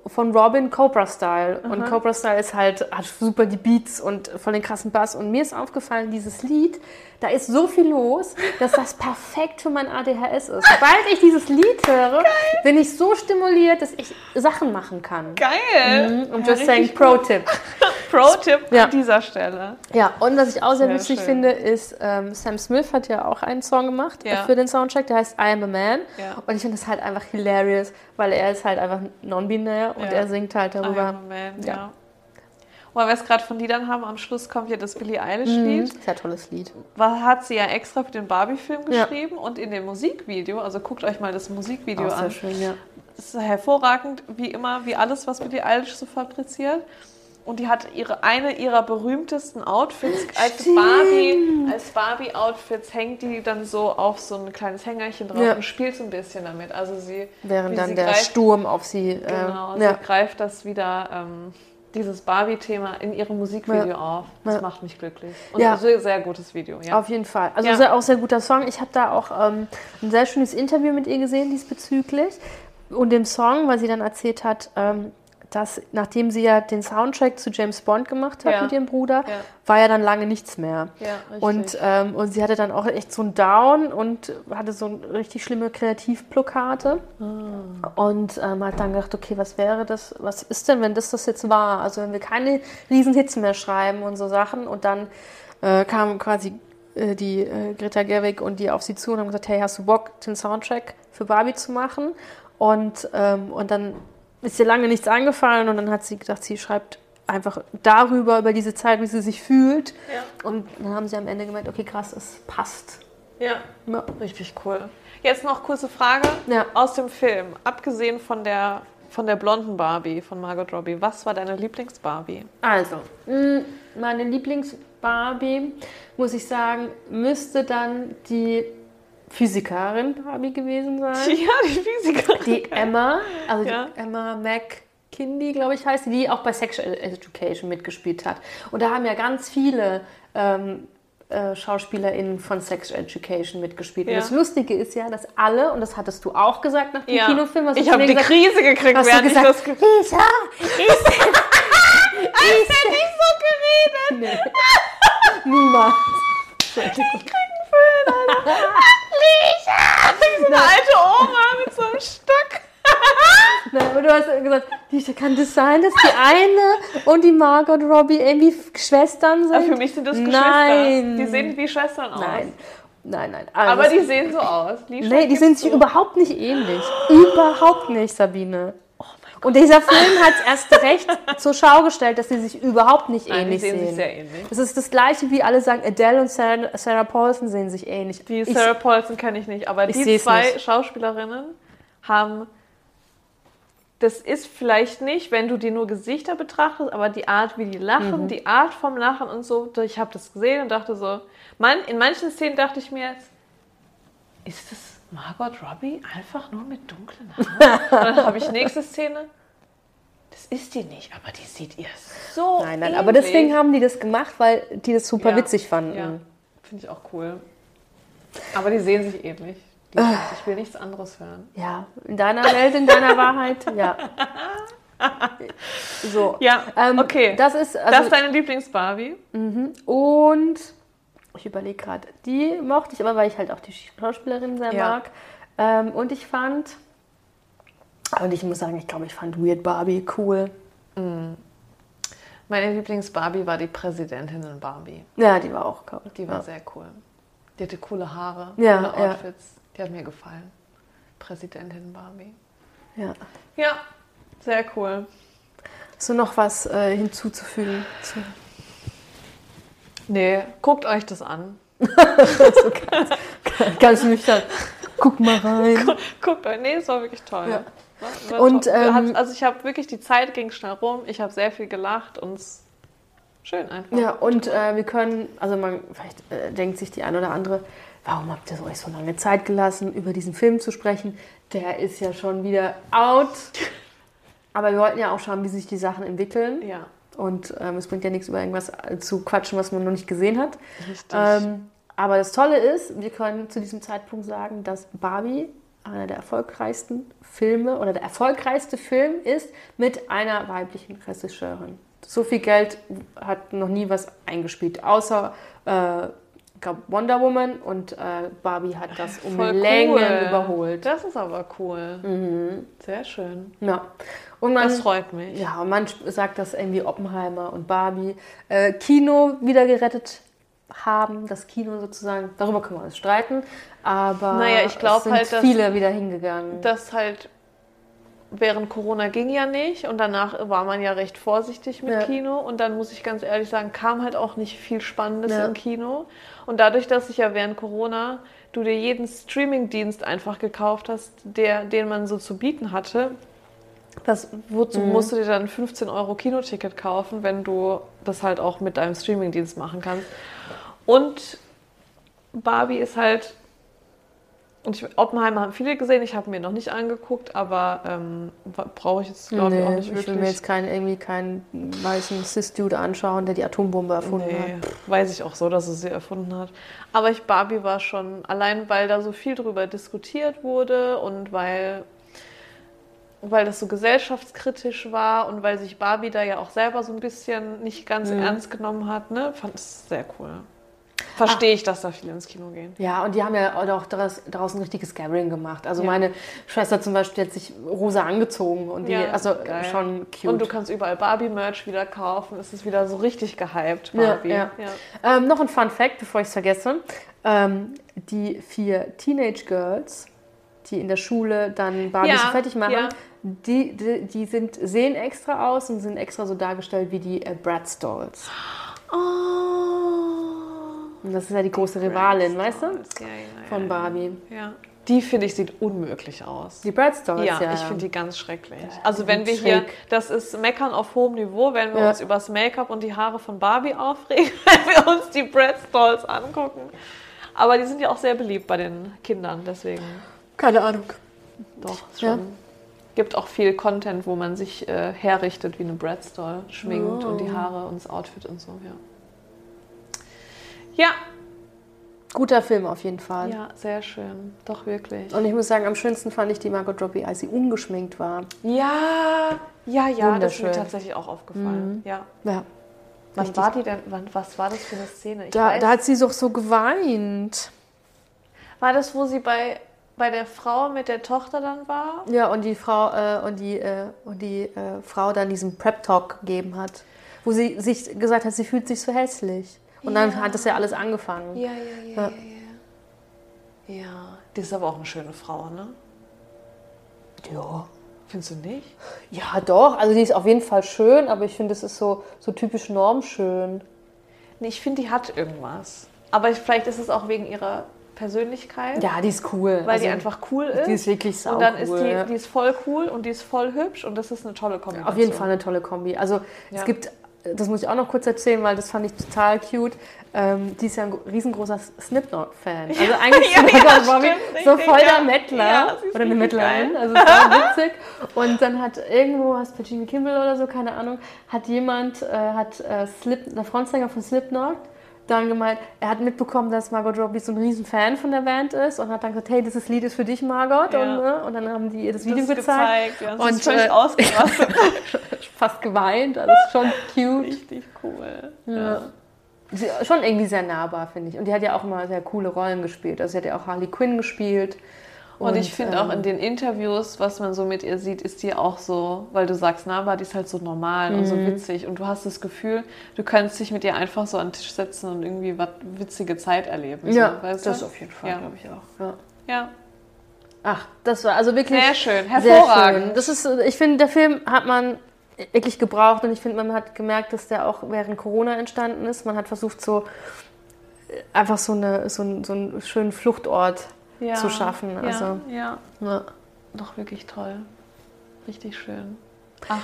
[0.06, 1.60] von Robin Cobra Style.
[1.60, 5.14] Und Cobra Style ist halt, hat super die Beats und voll den krassen Bass.
[5.14, 6.80] Und mir ist aufgefallen, dieses Lied,
[7.22, 10.66] da ist so viel los, dass das perfekt für mein ADHS ist.
[10.66, 12.22] Sobald ich dieses Lied höre,
[12.64, 15.34] bin ich so stimuliert, dass ich Sachen machen kann.
[15.36, 16.26] Geil!
[16.26, 16.34] Mhm.
[16.34, 17.44] Und Ja, just saying, Pro-Tipp.
[18.10, 18.84] Pro-Tipp Ja.
[18.84, 19.76] an dieser Stelle.
[19.92, 21.26] Ja, und was ich auch sehr, Sehr witzig schön.
[21.26, 24.42] finde, ist, ähm, Sam Smith hat ja auch einen Song gemacht äh, Ja.
[24.44, 26.00] für den Soundtrack, der heißt I Am a Man.
[26.18, 26.42] Ja.
[26.46, 30.26] Und ich finde das halt einfach hilarious, weil er ist halt einfach non-binär und er
[30.26, 30.96] singt halt darüber.
[31.02, 31.74] ja, Moment, Ja.
[31.74, 31.92] ja.
[32.94, 35.26] Weil wir es gerade von Liedern haben, am Schluss kommt ja das Billie Mhm.
[35.28, 35.84] Eilish-Lied.
[35.84, 36.72] Ist ja ein tolles Lied.
[36.96, 39.04] Was hat sie ja extra für den Barbie-Film Ja.
[39.06, 42.30] geschrieben und in dem Musikvideo, also guckt euch mal das Musikvideo Auch sehr an.
[42.30, 42.74] schön, ja.
[43.16, 46.82] Es ist hervorragend, wie immer, wie alles, was Billie Eilish so fabriziert.
[47.44, 50.76] Und die hat ihre, eine ihrer berühmtesten Outfits als Stimmt.
[50.76, 51.72] Barbie.
[51.72, 55.54] Als Barbie-Outfits hängt die dann so auf so ein kleines Hängerchen drauf Ja.
[55.54, 56.70] und spielt so ein bisschen damit.
[56.72, 59.10] Also sie, Während dann sie der greift, Sturm auf sie.
[59.10, 59.94] Äh, Genau, ja.
[59.98, 61.52] sie greift das wieder, ähm,
[61.94, 63.94] dieses Barbie-Thema in ihrem Musikvideo Ja.
[63.96, 64.24] auf.
[64.44, 64.60] Das Ja.
[64.62, 65.34] macht mich glücklich.
[65.52, 65.72] Und Ja.
[65.72, 66.98] ein sehr, sehr gutes Video, ja.
[66.98, 67.52] Auf jeden Fall.
[67.54, 68.66] Also sehr, auch sehr guter Song.
[68.66, 69.66] Ich habe da auch ähm,
[70.02, 72.34] ein sehr schönes Interview mit ihr gesehen diesbezüglich.
[72.90, 75.12] Und dem Song, weil sie dann erzählt hat, ähm,
[75.54, 78.62] dass nachdem sie ja den Soundtrack zu James Bond gemacht hat Ja.
[78.62, 79.34] mit ihrem Bruder, Ja.
[79.66, 80.88] war ja dann lange nichts mehr.
[80.98, 81.38] Ja.
[81.40, 85.12] Und, ähm, und sie hatte dann auch echt so einen Down und hatte so eine
[85.12, 87.00] richtig schlimme Kreativblockade.
[87.20, 87.90] Ah.
[87.94, 91.26] Und ähm, hat dann gedacht, okay, was wäre das, was ist denn, wenn das das
[91.26, 91.80] jetzt war?
[91.82, 94.66] Also wenn wir keine Riesenhits mehr schreiben und so Sachen.
[94.66, 95.06] Und dann
[95.60, 96.54] äh, kam quasi
[96.94, 99.78] äh, die äh, Greta Gerwig und die auf sie zu und haben gesagt, hey, hast
[99.78, 102.14] du Bock, den Soundtrack für Barbie zu machen?
[102.58, 103.94] Und, ähm, und dann
[104.42, 108.52] ist ihr lange nichts eingefallen und dann hat sie gedacht, sie schreibt einfach darüber, über
[108.52, 109.94] diese Zeit, wie sie sich fühlt.
[110.12, 110.22] Ja.
[110.48, 112.98] Und dann haben sie am Ende gemerkt, okay, krass, es passt.
[113.38, 113.54] ja,
[113.86, 114.04] Ja.
[114.20, 114.88] richtig cool.
[115.22, 116.66] Jetzt noch kurze Frage Ja.
[116.74, 117.46] aus dem Film.
[117.64, 122.44] Abgesehen von der, von der blonden Barbie von Margot Robbie, was war deine Lieblings-Barbie?
[122.60, 123.60] Also, mh,
[124.00, 125.72] meine Lieblings-Barbie,
[126.16, 128.64] muss ich sagen, müsste dann die
[129.32, 131.16] Physikerin Barbie gewesen sein.
[131.30, 132.44] Ja, die Physikerin.
[132.44, 133.86] Die Emma, also Ja.
[133.96, 138.36] die Emma McKinney, glaube ich, heißt sie, die auch bei Sexual Education mitgespielt hat.
[138.70, 140.02] Und da haben ja ganz viele
[140.34, 140.86] ähm,
[141.30, 144.06] äh, SchauspielerInnen von Sex Education mitgespielt.
[144.08, 144.14] Ja.
[144.16, 147.14] Und das Lustige ist ja, dass alle, und das hattest du auch gesagt nach dem
[147.14, 147.26] Ja.
[147.26, 149.74] Kinofilm, du ich habe die gesagt, Krise gekriegt, hast du während ich gesagt, das ge
[149.74, 150.16] Lisa,
[150.60, 154.20] ist Als hätte ich so geredet.
[154.20, 154.38] Nee.
[155.50, 155.94] Niemals.
[156.74, 156.80] Wie
[160.40, 162.60] so eine alte Oma mit so einem Stock.
[163.72, 168.18] Nein, aber du hast gesagt, kann das sein, dass die eine und die Margot Robbie
[168.18, 169.54] irgendwie Schwestern sind?
[169.54, 170.40] Aber für mich sind das Geschwister.
[170.40, 171.16] Nein.
[171.16, 172.20] Die sehen wie Schwestern aus.
[172.20, 172.52] Nein.
[173.04, 173.46] Nein, nein.
[173.52, 174.78] Also Aber das- die sehen so aus.
[174.88, 175.76] Lisa Nee, die sind sich so.
[175.76, 176.82] überhaupt nicht ähnlich.
[177.08, 178.74] Überhaupt nicht, Sabine.
[179.42, 183.28] Und dieser Film hat es erst recht zur Schau gestellt, dass sie sich überhaupt nicht
[183.28, 183.86] Nein, ähnlich sehen sehen.
[183.88, 184.46] sich sehr ähnlich.
[184.48, 188.24] Das ist das gleiche, wie alle sagen, Adele und Sarah, Sarah Paulson sehen sich ähnlich.
[188.24, 190.60] Die Ich- Sarah Paulson kenne ich nicht, aber Ich die zwei nicht.
[190.62, 191.44] Schauspielerinnen
[192.02, 192.46] haben.
[193.98, 197.78] Das ist vielleicht nicht, wenn du die nur Gesichter betrachtest, aber die Art, wie die
[197.78, 197.84] Mhm.
[197.84, 199.72] lachen, die Art vom Lachen und so.
[199.82, 201.20] Ich habe das gesehen und dachte so.
[201.58, 203.30] Man, in manchen Szenen dachte ich mir jetzt,
[204.44, 204.78] ist das
[205.12, 207.80] Margot Robbie einfach nur mit dunklen Haaren?
[207.82, 209.26] und dann habe ich nächste Szene.
[210.30, 211.86] Das ist die nicht, aber die sieht ihr
[212.34, 212.60] so.
[212.60, 212.98] Nein, nein, ähnlich.
[212.98, 215.94] aber deswegen haben die das gemacht, weil die das super Ja, witzig fanden.
[215.96, 216.12] Ja,
[216.62, 217.38] finde ich auch cool.
[218.54, 219.58] Aber die sehen sich ähnlich.
[219.92, 220.14] Die Ah.
[220.40, 221.46] Ich will nichts anderes hören.
[221.54, 223.96] Ja, in deiner Welt, in deiner Wahrheit, ja.
[226.12, 226.36] So.
[226.40, 227.34] Ja, Ähm, okay.
[227.36, 229.16] Das ist, das also, ist deine Lieblings-Barbie?
[229.84, 230.54] und
[231.36, 234.88] ich überlege gerade, die mochte ich aber, weil ich halt auch die Schauspielerin sehr Ja.
[234.90, 235.10] mag.
[235.58, 236.76] Ähm, und ich fand,
[238.20, 240.50] und ich muss sagen, ich glaube, ich fand Weird Barbie cool.
[242.48, 245.04] Meine Lieblings-Barbie war die Präsidentinnen Barbie.
[245.16, 246.00] Ja, die war auch cool.
[246.16, 246.42] Die war ja.
[246.42, 246.86] sehr cool.
[247.58, 249.10] Die hatte coole Haare, Ja, coole.
[249.12, 249.54] Outfits.
[249.76, 250.50] Die hat mir gefallen.
[251.18, 252.34] Präsidentin Barbie.
[252.96, 253.14] Ja.
[253.56, 253.76] Ja,
[254.40, 255.06] sehr cool.
[255.96, 257.86] Hast du noch was äh, hinzuzufügen?
[258.02, 258.18] Zu,
[260.08, 261.58] Nee, guckt euch das an.
[263.80, 264.42] ganz nüchtern.
[264.98, 265.96] Guck mal rein.
[266.20, 267.48] Guckt euch, nee, es war wirklich toll.
[267.48, 267.64] Ja.
[268.00, 271.02] War, war Und, ähm, also ich habe wirklich, die Zeit ging schnell rum.
[271.06, 272.62] Ich habe sehr viel gelacht und es
[273.42, 273.96] schön einfach.
[273.96, 277.64] Ja, und äh, wir können, also man, vielleicht äh, denkt sich die eine oder andere,
[278.04, 281.18] warum habt ihr euch so lange Zeit gelassen, über diesen Film zu sprechen?
[281.52, 283.28] Der ist ja schon wieder out.
[284.54, 286.66] Aber wir wollten ja auch schauen, wie sich die Sachen entwickeln.
[286.66, 286.86] Ja,
[287.16, 290.38] Und ähm, es bringt ja nichts, über irgendwas zu quatschen, was man noch nicht gesehen
[290.38, 290.58] hat.
[290.88, 291.12] richtig.
[291.12, 295.48] Ähm, aber das Tolle ist, wir können zu diesem Zeitpunkt sagen, dass Barbie
[295.84, 301.78] einer der erfolgreichsten Filme oder der erfolgreichste Film ist mit einer weiblichen Regisseurin.
[302.06, 302.78] So viel Geld
[303.16, 305.34] hat noch nie was eingespielt, außer
[305.64, 306.08] äh,
[306.62, 307.96] ich glaub, Wonder Woman und äh,
[308.40, 310.28] Barbie hat das um Voll Längen cool.
[310.28, 310.86] überholt.
[310.86, 312.62] Das ist aber cool.
[312.78, 313.52] Sehr schön.
[313.60, 313.86] Ja.
[314.38, 315.40] Und man, Das freut mich.
[315.40, 318.14] ja, und man sagt, dass irgendwie Oppenheimer und Barbie
[318.48, 320.20] äh, Kino wieder gerettet
[320.72, 322.30] haben, das Kino sozusagen.
[322.38, 323.42] Darüber können wir uns streiten,
[323.82, 326.60] aber Naja, ich glaub es sind halt, dass- viele wieder hingegangen.
[326.60, 327.28] Das halt
[328.34, 332.00] während Corona ging ja nicht und danach war man ja recht vorsichtig mit Ja.
[332.00, 335.44] Kino und dann muss ich ganz ehrlich sagen, kam halt auch nicht viel Spannendes Ja.
[335.46, 336.06] im Kino
[336.46, 338.20] und dadurch, dass ich ja während Corona
[338.52, 343.12] du dir jeden Streamingdienst einfach gekauft hast, der, den man so zu bieten hatte,
[344.04, 344.92] das, wozu Mhm.
[344.92, 348.78] musst du dir dann ein 15 Euro Kinoticket kaufen, wenn du das halt auch mit
[348.78, 350.06] deinem Streamingdienst machen kannst.
[350.86, 351.38] Und
[352.32, 353.34] Barbie ist halt
[354.64, 358.30] und ich, Oppenheimer haben viele gesehen, ich habe mir noch nicht angeguckt, aber ähm,
[358.76, 360.06] brauche ich jetzt, glaube ich, auch Nee, nicht ich wirklich.
[360.06, 361.44] will mir jetzt keinen, irgendwie keinen
[361.82, 364.70] weißen Cis-Dude anschauen, der die Atombombe erfunden nee, hat.
[364.86, 366.50] weiß ich auch so, dass es sie erfunden hat.
[366.92, 371.84] Aber ich, Barbie war schon, allein weil da so viel drüber diskutiert wurde und weil,
[373.20, 377.00] weil das so gesellschaftskritisch war und weil sich Barbie da ja auch selber so ein
[377.00, 378.18] bisschen nicht ganz Mhm.
[378.18, 380.30] ernst genommen hat, ne, fand es sehr cool.
[381.16, 382.74] Verstehe ich, dass da viele ins Kino gehen.
[382.78, 385.66] Ja, und die haben ja auch daraus, daraus ein richtiges Gathering gemacht.
[385.66, 385.86] Also Ja.
[385.90, 386.10] meine
[386.46, 389.64] Schwester zum Beispiel hat sich rosa angezogen und die, Ja, also geil.
[389.70, 390.24] schon cute.
[390.30, 392.38] Und du kannst überall Barbie-Merch wieder kaufen.
[392.38, 394.28] Es ist wieder so richtig gehypt, Barbie.
[394.30, 394.50] ja.
[395.02, 396.76] Ähm, noch ein Fun Fact, bevor ich es vergesse.
[397.24, 400.06] Ähm, die vier Teenage Girls,
[400.70, 402.88] die in der Schule dann Barbie so fertig machen,
[403.22, 407.36] die, die, die sind, sehen extra aus und sind extra so dargestellt wie die äh,
[407.40, 408.28] Bratz Dolls.
[408.92, 410.21] Oh.
[411.02, 412.66] Und das ist ja die große Rivalin, weißt du?
[412.66, 413.68] Ja, ja, ja, Von ja.
[413.68, 414.16] Barbie.
[414.30, 414.52] Ja.
[414.88, 416.60] Die, finde ich, sieht unmöglich aus.
[416.62, 417.54] Die Dolls, ja, ja.
[417.54, 418.58] ich finde die ganz schrecklich.
[418.60, 421.88] die Also wenn wir hier, das ist Meckern auf hohem Niveau, wenn wir Ja.
[421.90, 425.60] uns über das Make-up und die Haare von Barbie aufregen, wenn wir uns die Bratz
[425.72, 426.62] Dolls angucken.
[427.34, 429.82] Aber die sind ja auch sehr beliebt bei den Kindern, deswegen
[430.36, 430.84] Keine Ahnung.
[431.60, 432.14] doch Ja.
[432.14, 432.32] schon.
[432.96, 437.18] Gibt auch viel Content, wo man sich äh, herrichtet wie eine Bratz Doll, schminkt und
[437.18, 437.36] die Oh.
[437.36, 438.72] Haare und das Outfit und so, ja.
[440.74, 440.88] Ja,
[442.14, 443.30] Guter Film auf jeden Fall.
[443.30, 444.34] ja, sehr schön.
[444.44, 445.14] Doch wirklich.
[445.14, 448.22] Und ich muss sagen, am schönsten fand ich die Margot Robbie, als sie ungeschminkt war.
[448.42, 450.50] Ja, ja, ja, das ist mir.
[450.50, 450.52] Mhm.
[450.52, 451.80] tatsächlich auch aufgefallen.
[451.86, 452.04] Ja.
[452.24, 452.44] Ja.
[453.14, 453.42] Was Richtig.
[453.42, 453.78] war die denn?
[453.86, 455.28] wann- Was war das für eine Szene?
[455.30, 457.50] Da, da hat sie doch so geweint.
[458.60, 459.58] war das, wo sie bei,
[459.96, 462.04] bei der Frau mit der Tochter dann war?
[462.10, 465.82] Ja, und die Frau äh, und die, äh, und die äh, Frau dann diesen Prep
[465.82, 466.82] Talk gegeben hat,
[467.24, 469.58] wo sie sich gesagt hat, sie fühlt sich so hässlich.
[469.82, 470.16] Und dann Ja.
[470.16, 471.36] hat das ja alles angefangen.
[471.36, 471.56] Ja, ja,
[471.86, 472.02] ja, Ja.
[472.08, 473.82] ja, ja.
[473.82, 475.68] Ja, die ist aber auch eine schöne Frau, ne?
[477.32, 477.66] Ja.
[478.08, 478.66] Findest du nicht?
[479.10, 479.78] Ja, doch.
[479.78, 482.68] Also die ist auf jeden Fall schön, aber ich finde, es ist so, so typisch
[482.68, 483.62] normschön.
[484.40, 485.86] Nee, ich finde, die hat irgendwas.
[486.10, 487.64] Aber ich, vielleicht ist es auch wegen ihrer
[487.94, 489.60] Persönlichkeit, Ja, die ist cool.
[489.64, 490.66] weil also, die einfach cool ist.
[490.66, 491.60] Die ist wirklich sau und dann cool.
[491.60, 492.04] ist die, ja.
[492.04, 494.92] die ist voll cool und die ist voll hübsch und das ist eine tolle Kombination.
[494.92, 495.96] Auf jeden Fall eine tolle Kombi.
[495.96, 496.58] Also Ja.
[496.58, 496.90] es gibt,
[497.24, 499.74] das muss ich auch noch kurz erzählen, weil das fand ich total cute.
[500.14, 502.68] Ähm, die ist ja ein riesengroßer Slipknot-Fan.
[502.68, 505.04] Also eigentlich Ja, ja, Robbie stimmt, so voll der ja.
[505.04, 506.76] Mettler Ja, oder eine Mettlerin.
[506.76, 507.72] Also es war witzig.
[508.14, 510.98] Und dann hat irgendwo, was bei Jimmy Kimmel oder so, keine Ahnung,
[511.28, 514.56] hat jemand, äh, hat äh, Slip, der Frontsänger von Slipknot,
[515.06, 518.54] dann gemeint, er hat mitbekommen, dass Margot Robbie so ein riesen Fan von der Band
[518.54, 520.72] ist und hat dann gesagt, hey, dieses Lied ist für dich, Margot.
[520.72, 520.80] Ja.
[520.80, 523.00] Und, ne, und dann haben die ihr das Das Video ist gezeigt.
[523.00, 524.54] Ja, Und, ist völlig äh, ausgerastet.
[525.36, 527.26] fast geweint, also ist schon cute.
[527.26, 528.32] Richtig cool.
[528.46, 528.82] Ja.
[529.50, 531.18] Sie, schon irgendwie sehr nahbar, finde ich.
[531.18, 533.00] Und die hat ja auch immer sehr coole Rollen gespielt.
[533.00, 534.56] Also sie hat ja auch Harley Quinn gespielt.
[535.28, 538.22] Und, ich finde ähm, auch in den Interviews, was man so mit ihr sieht, ist
[538.22, 541.26] die auch so, weil du sagst, Naba, die ist halt so normal und so Mhm.
[541.26, 541.66] witzig.
[541.66, 542.64] Und du hast das Gefühl,
[542.96, 546.16] du könntest dich mit ihr einfach so an den Tisch setzen und irgendwie was witzige
[546.16, 546.90] Zeit erleben.
[546.92, 547.66] Ja, so, weißt das du?
[547.66, 548.18] auf jeden Fall, Ja.
[548.18, 548.80] glaube ich auch.
[548.84, 548.94] Ja.
[549.28, 549.48] Ja,
[550.44, 552.84] Ach, das war also wirklich sehr schön, sehr hervorragend.
[552.86, 552.94] schön.
[552.94, 554.76] Das ist, ich finde, der Film hat man
[555.30, 559.06] wirklich gebraucht und ich finde, man hat gemerkt, dass der auch während Corona entstanden ist.
[559.06, 559.84] Man hat versucht, so
[560.88, 563.68] äh, einfach so, eine, so, einen, so einen schönen Fluchtort
[564.02, 564.14] ja.
[564.14, 564.74] zu schaffen.
[564.74, 566.02] Ja, Also, ja, ja.
[566.54, 567.36] doch wirklich toll.
[568.26, 568.96] Richtig schön.
[569.48, 569.62] Ach,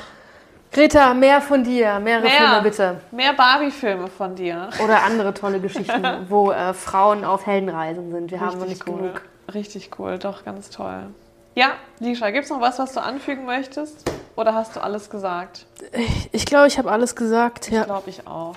[0.70, 2.32] Greta, mehr von dir, mehrere Mehr.
[2.32, 3.00] Filme bitte.
[3.10, 4.68] mehr Barbie-Filme von dir.
[4.84, 8.30] Oder andere tolle Geschichten, wo äh, Frauen auf Heldenreisen sind.
[8.30, 8.96] Wir haben noch nicht cool.
[8.98, 9.22] genug.
[9.54, 11.06] Richtig cool, doch ganz toll.
[11.54, 11.70] Ja,
[12.00, 14.08] Lisha, gibt es noch was, was du anfügen möchtest?
[14.36, 15.66] Oder hast du alles gesagt?
[16.32, 17.72] Ich glaube, ich habe alles gesagt.
[17.72, 18.56] Ich glaube ich auch.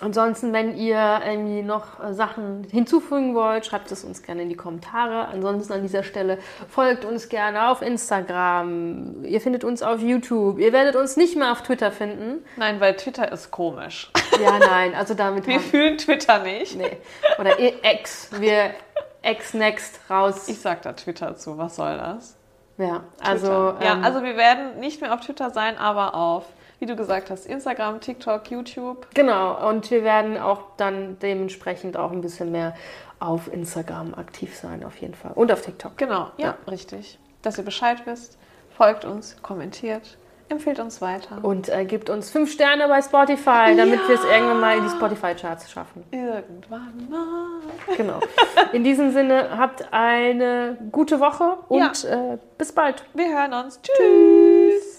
[0.00, 4.56] Ansonsten, wenn ihr irgendwie noch äh, Sachen hinzufügen wollt, schreibt es uns gerne in die
[4.56, 5.28] Kommentare.
[5.28, 6.38] Ansonsten an dieser Stelle
[6.68, 9.24] folgt uns gerne auf Instagram.
[9.24, 10.58] Ihr findet uns auf YouTube.
[10.58, 12.44] Ihr werdet uns nicht mehr auf Twitter finden.
[12.56, 14.10] Nein, weil Twitter ist komisch.
[14.42, 16.76] Ja, nein, also damit Wir haben, fühlen Twitter nicht.
[16.76, 16.96] nee.
[17.38, 18.30] Oder X.
[18.38, 18.70] Wir
[19.22, 20.48] X next raus.
[20.48, 22.36] Ich sag da Twitter zu, was soll das?
[22.80, 23.84] ja, also Twitter.
[23.84, 26.44] ja, ähm, also wir werden nicht mehr auf Twitter sein, aber auf,
[26.80, 29.06] wie du gesagt hast, Instagram, TikTok, YouTube.
[29.14, 32.74] Genau, und wir werden auch dann dementsprechend auch ein bisschen mehr
[33.20, 35.32] auf Instagram aktiv sein, auf jeden Fall.
[35.34, 35.96] Und auf TikTok.
[35.98, 37.18] Genau, ja, richtig.
[37.42, 38.38] Dass ihr Bescheid wisst,
[38.70, 40.16] folgt uns, kommentiert,
[40.48, 41.38] empfiehlt uns weiter.
[41.42, 44.90] Und äh, gibt uns fünf Sterne bei Spotify, damit wir es irgendwann mal in die
[44.90, 46.04] Spotify-Charts schaffen.
[46.10, 47.96] Irgendwann mal.
[47.96, 48.20] Genau.
[48.72, 53.04] In diesem Sinne, habt eine gute Woche und äh, bis bald.
[53.12, 53.80] Wir hören uns.
[53.82, 54.89] Tschüss.